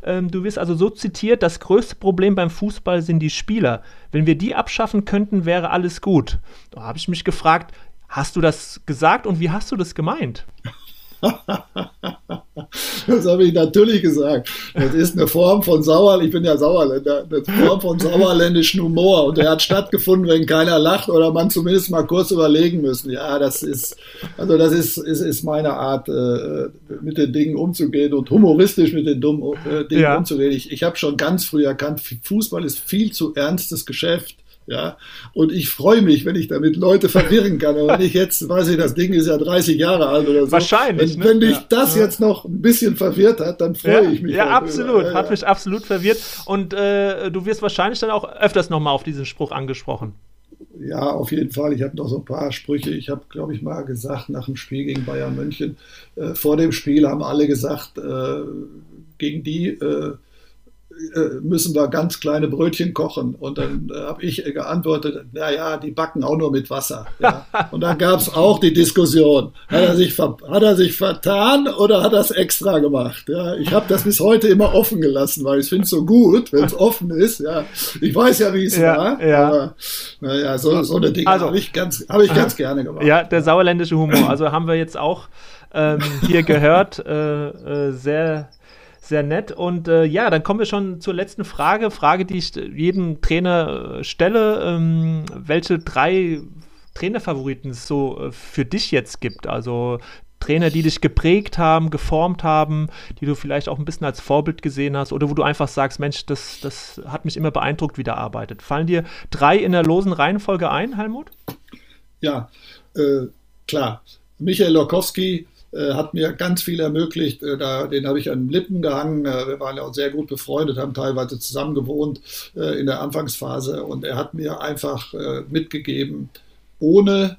[0.03, 3.81] Ähm, du wirst also so zitiert, das größte Problem beim Fußball sind die Spieler.
[4.11, 6.39] Wenn wir die abschaffen könnten, wäre alles gut.
[6.71, 7.73] Da habe ich mich gefragt,
[8.07, 10.45] hast du das gesagt und wie hast du das gemeint?
[13.07, 14.49] das habe ich natürlich gesagt.
[14.73, 19.25] Das ist eine Form von Sauer, ich bin ja Sauerländer, eine Form von sauerländischen Humor.
[19.25, 23.11] Und der hat stattgefunden, wenn keiner lacht oder man zumindest mal kurz überlegen müssen.
[23.11, 23.95] Ja, das ist,
[24.37, 26.67] also das ist, ist, ist meine Art, äh,
[27.01, 30.17] mit den Dingen umzugehen und humoristisch mit den dummen äh, Dingen ja.
[30.17, 30.51] umzugehen.
[30.51, 34.97] Ich, ich habe schon ganz früh erkannt, Fußball ist viel zu ernstes Geschäft Ja,
[35.33, 37.75] und ich freue mich, wenn ich damit Leute verwirren kann.
[37.75, 40.51] Aber wenn ich jetzt, weiß ich, das Ding ist ja 30 Jahre alt oder so.
[40.51, 41.13] Wahrscheinlich.
[41.13, 41.25] Wenn, ne?
[41.25, 41.65] wenn dich ja.
[41.69, 44.35] das jetzt noch ein bisschen verwirrt hat, dann freue ja, ich mich.
[44.35, 45.03] Ja, absolut.
[45.03, 46.19] Ja, hat mich absolut verwirrt.
[46.45, 50.13] Und äh, du wirst wahrscheinlich dann auch öfters nochmal auf diesen Spruch angesprochen.
[50.79, 51.73] Ja, auf jeden Fall.
[51.73, 52.91] Ich habe noch so ein paar Sprüche.
[52.91, 55.77] Ich habe, glaube ich, mal gesagt, nach dem Spiel gegen Bayern München,
[56.15, 58.43] äh, vor dem Spiel haben alle gesagt, äh,
[59.17, 60.13] gegen die äh,
[61.41, 63.35] müssen wir ganz kleine Brötchen kochen.
[63.35, 67.05] Und dann äh, habe ich geantwortet, naja, die backen auch nur mit Wasser.
[67.19, 67.45] Ja.
[67.71, 72.03] Und dann gab es auch die Diskussion, hat er, sich hat er sich vertan oder
[72.03, 73.25] hat er es extra gemacht?
[73.27, 73.55] Ja.
[73.55, 76.63] Ich habe das bis heute immer offen gelassen, weil ich finde es so gut, wenn
[76.65, 77.39] es offen ist.
[77.39, 77.65] Ja.
[78.01, 79.23] Ich weiß ja, wie es ja, war.
[79.23, 79.47] Ja.
[79.47, 79.75] Aber
[80.21, 83.05] naja, so, so eine Dinge also, habe ich, ganz, hab ich ganz gerne gemacht.
[83.05, 84.29] Ja, der sauerländische Humor.
[84.29, 85.27] Also haben wir jetzt auch
[85.73, 87.03] ähm, hier gehört.
[87.05, 88.49] Äh, äh, sehr
[89.03, 89.51] sehr nett.
[89.51, 91.91] Und äh, ja, dann kommen wir schon zur letzten Frage.
[91.91, 94.63] Frage, die ich jedem Trainer äh, stelle.
[94.63, 96.41] Ähm, welche drei
[96.93, 99.47] Trainerfavoriten es so äh, für dich jetzt gibt?
[99.47, 99.99] Also
[100.39, 102.87] Trainer, die dich geprägt haben, geformt haben,
[103.19, 105.99] die du vielleicht auch ein bisschen als Vorbild gesehen hast oder wo du einfach sagst,
[105.99, 108.61] Mensch, das, das hat mich immer beeindruckt, wie der arbeitet.
[108.61, 111.31] Fallen dir drei in der losen Reihenfolge ein, Helmut?
[112.21, 112.49] Ja,
[112.95, 113.27] äh,
[113.67, 114.01] klar.
[114.39, 115.47] Michael Lokowski,
[115.93, 117.43] hat mir ganz viel ermöglicht.
[117.43, 119.25] Äh, da, den habe ich an den Lippen gehangen.
[119.25, 122.21] Äh, wir waren ja auch sehr gut befreundet, haben teilweise zusammen gewohnt
[122.53, 123.83] in der Anfangsphase.
[123.83, 125.13] Und er hat mir einfach
[125.49, 126.29] mitgegeben,
[126.79, 127.37] ohne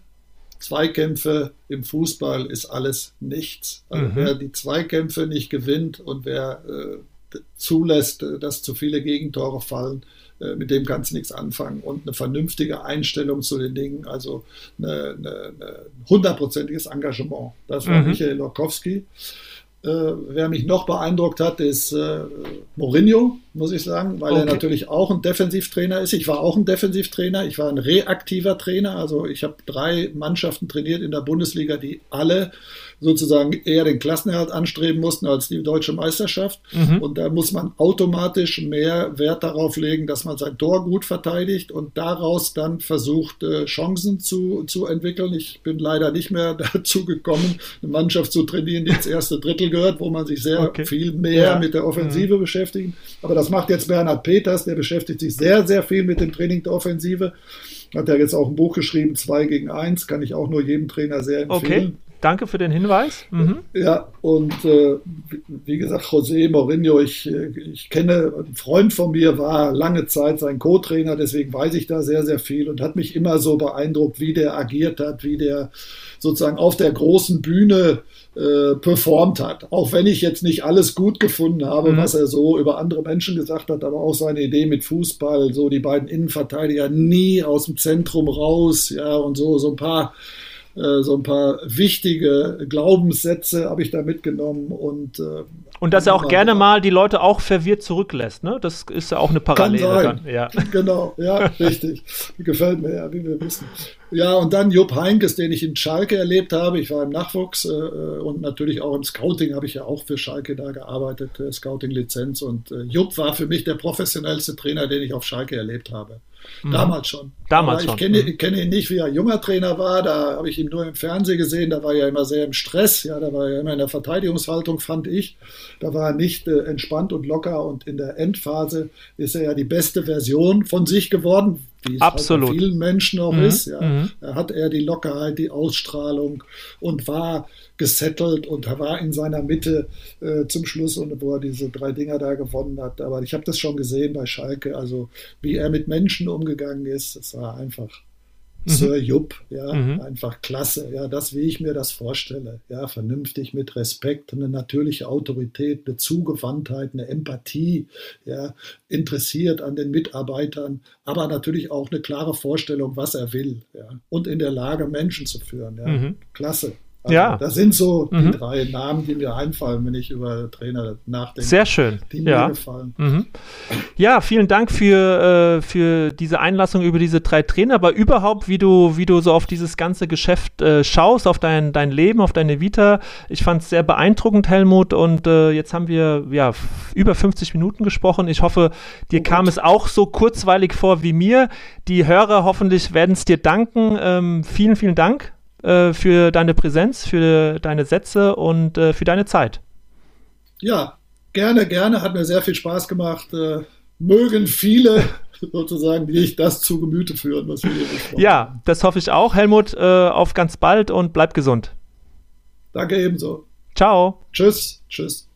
[0.59, 3.85] Zweikämpfe im Fußball ist alles nichts.
[3.91, 4.12] Also mhm.
[4.14, 10.05] wer die Zweikämpfe nicht gewinnt und wer äh, zulässt, dass zu viele Gegentore fallen,
[10.41, 11.80] äh, mit dem kannst du nichts anfangen.
[11.80, 14.45] Und eine vernünftige Einstellung zu den Dingen, also
[14.78, 15.26] ein
[16.09, 17.53] hundertprozentiges Engagement.
[17.68, 18.09] Das war mhm.
[18.09, 19.05] Michael Lokowski.
[19.85, 22.20] Äh, wer mich noch beeindruckt hat, ist äh,
[22.76, 24.40] Mourinho, muss ich sagen, weil okay.
[24.40, 26.12] er natürlich auch ein Defensivtrainer ist.
[26.12, 28.96] Ich war auch ein Defensivtrainer, ich war ein reaktiver Trainer.
[28.96, 32.50] Also ich habe drei Mannschaften trainiert in der Bundesliga, die alle
[33.00, 36.61] sozusagen eher den Klassenerhalt anstreben mussten als die deutsche Meisterschaft.
[36.72, 37.02] Mhm.
[37.02, 41.70] Und da muss man automatisch mehr Wert darauf legen, dass man sein Tor gut verteidigt
[41.70, 45.32] und daraus dann versucht, äh, Chancen zu, zu entwickeln.
[45.34, 49.70] Ich bin leider nicht mehr dazu gekommen, eine Mannschaft zu trainieren, die ins erste Drittel
[49.70, 50.86] gehört, wo man sich sehr okay.
[50.86, 51.59] viel mehr ja.
[51.59, 52.40] mit der Offensive mhm.
[52.40, 52.94] beschäftigt.
[53.22, 56.62] Aber das macht jetzt Bernhard Peters, der beschäftigt sich sehr, sehr viel mit dem Training
[56.62, 57.32] der Offensive.
[57.95, 60.88] Hat er jetzt auch ein Buch geschrieben, 2 gegen 1, kann ich auch nur jedem
[60.88, 61.86] Trainer sehr empfehlen.
[61.86, 61.92] Okay.
[62.24, 63.26] Danke für den Hinweis.
[63.30, 63.59] Mhm.
[63.74, 64.97] Ja, und äh,
[65.66, 70.59] wie gesagt, José Mourinho, ich, ich kenne, ein Freund von mir war lange Zeit sein
[70.59, 74.32] Co-Trainer, deswegen weiß ich da sehr, sehr viel und hat mich immer so beeindruckt, wie
[74.32, 75.70] der agiert hat, wie der
[76.24, 78.00] sozusagen auf der großen Bühne
[78.34, 79.70] äh, performt hat.
[79.70, 81.98] Auch wenn ich jetzt nicht alles gut gefunden habe, mhm.
[81.98, 85.68] was er so über andere Menschen gesagt hat, aber auch seine Idee mit Fußball, so
[85.68, 90.14] die beiden Innenverteidiger nie aus dem Zentrum raus, ja, und so, so ein paar
[90.76, 95.44] äh, so ein paar wichtige Glaubenssätze habe ich da mitgenommen und äh,
[95.85, 98.57] und dass er auch gerne mal die Leute auch verwirrt zurücklässt, ne?
[98.59, 100.20] Das ist ja auch eine Parallele dann.
[100.26, 100.49] Ja.
[100.72, 102.03] Genau, ja, richtig.
[102.39, 103.66] Gefällt mir ja, wie wir wissen.
[104.11, 106.80] Ja, und dann Jupp Heinkes, den ich in Schalke erlebt habe.
[106.80, 110.16] Ich war im Nachwuchs äh, und natürlich auch im Scouting habe ich ja auch für
[110.16, 112.41] Schalke da gearbeitet, äh, Scouting-Lizenz.
[112.41, 116.20] Und äh, Jupp war für mich der professionellste Trainer, den ich auf Schalke erlebt habe.
[116.62, 116.72] Mhm.
[116.72, 117.32] Damals schon.
[117.49, 118.38] Damals Aber ich kenne, mhm.
[118.38, 120.03] kenne ihn nicht, wie er junger Trainer war.
[120.03, 121.70] Da habe ich ihn nur im Fernsehen gesehen.
[121.70, 123.03] Da war er immer sehr im Stress.
[123.03, 125.36] Ja, da war er immer in der Verteidigungshaltung, fand ich.
[125.80, 127.64] Da war er nicht äh, entspannt und locker.
[127.64, 132.01] Und in der Endphase ist er ja die beste Version von sich geworden, wie es
[132.01, 132.49] Absolut.
[132.49, 133.45] Halt bei vielen Menschen auch mhm.
[133.45, 133.66] ist.
[133.66, 133.80] Ja.
[133.80, 134.11] Mhm.
[134.20, 136.45] Da hat er die Lockerheit, die Ausstrahlung
[136.80, 139.89] und war gesettelt und war in seiner Mitte
[140.20, 143.01] äh, zum Schluss und wo er diese drei Dinger da gewonnen hat.
[143.01, 145.09] Aber ich habe das schon gesehen bei Schalke, also
[145.41, 147.91] wie er mit Menschen umgegangen ist, das war einfach.
[148.66, 150.00] Sir Jupp, ja, mhm.
[150.00, 155.08] einfach klasse, ja, das, wie ich mir das vorstelle, ja, vernünftig mit Respekt, eine natürliche
[155.08, 157.86] Autorität, eine Zugewandtheit, eine Empathie,
[158.24, 158.54] ja,
[158.88, 164.26] interessiert an den Mitarbeitern, aber natürlich auch eine klare Vorstellung, was er will, ja, und
[164.26, 166.16] in der Lage, Menschen zu führen, ja, mhm.
[166.32, 166.72] klasse.
[167.05, 167.36] Also ja.
[167.36, 168.32] Das sind so mhm.
[168.32, 171.46] die drei Namen, die mir einfallen, wenn ich über Trainer nachdenke.
[171.46, 171.98] Sehr schön.
[172.11, 172.48] Die mir ja.
[172.48, 172.94] gefallen.
[172.96, 173.26] Mhm.
[173.96, 178.57] Ja, vielen Dank für, äh, für diese Einlassung über diese drei Trainer, aber überhaupt, wie
[178.57, 182.32] du, wie du so auf dieses ganze Geschäft äh, schaust, auf dein, dein Leben, auf
[182.32, 183.00] deine Vita.
[183.28, 186.52] Ich fand es sehr beeindruckend, Helmut, und äh, jetzt haben wir ja
[186.94, 188.28] über 50 Minuten gesprochen.
[188.28, 188.70] Ich hoffe,
[189.11, 191.50] dir oh kam es auch so kurzweilig vor wie mir.
[191.86, 193.98] Die Hörer hoffentlich werden es dir danken.
[194.00, 195.34] Ähm, vielen, vielen Dank
[195.64, 199.60] äh, für deine Präsenz, für deine Sätze und äh, für deine Zeit.
[200.60, 200.98] Ja,
[201.32, 202.02] gerne, gerne.
[202.02, 203.32] Hat mir sehr viel Spaß gemacht.
[203.32, 203.60] Äh,
[203.98, 205.02] mögen viele
[205.52, 209.34] sozusagen nicht das zu Gemüte führen, was wir hier besprochen Ja, das hoffe ich auch.
[209.34, 211.74] Helmut, äh, auf ganz bald und bleib gesund.
[212.72, 213.46] Danke ebenso.
[213.74, 214.26] Ciao.
[214.32, 214.82] Tschüss.
[214.88, 215.28] Tschüss.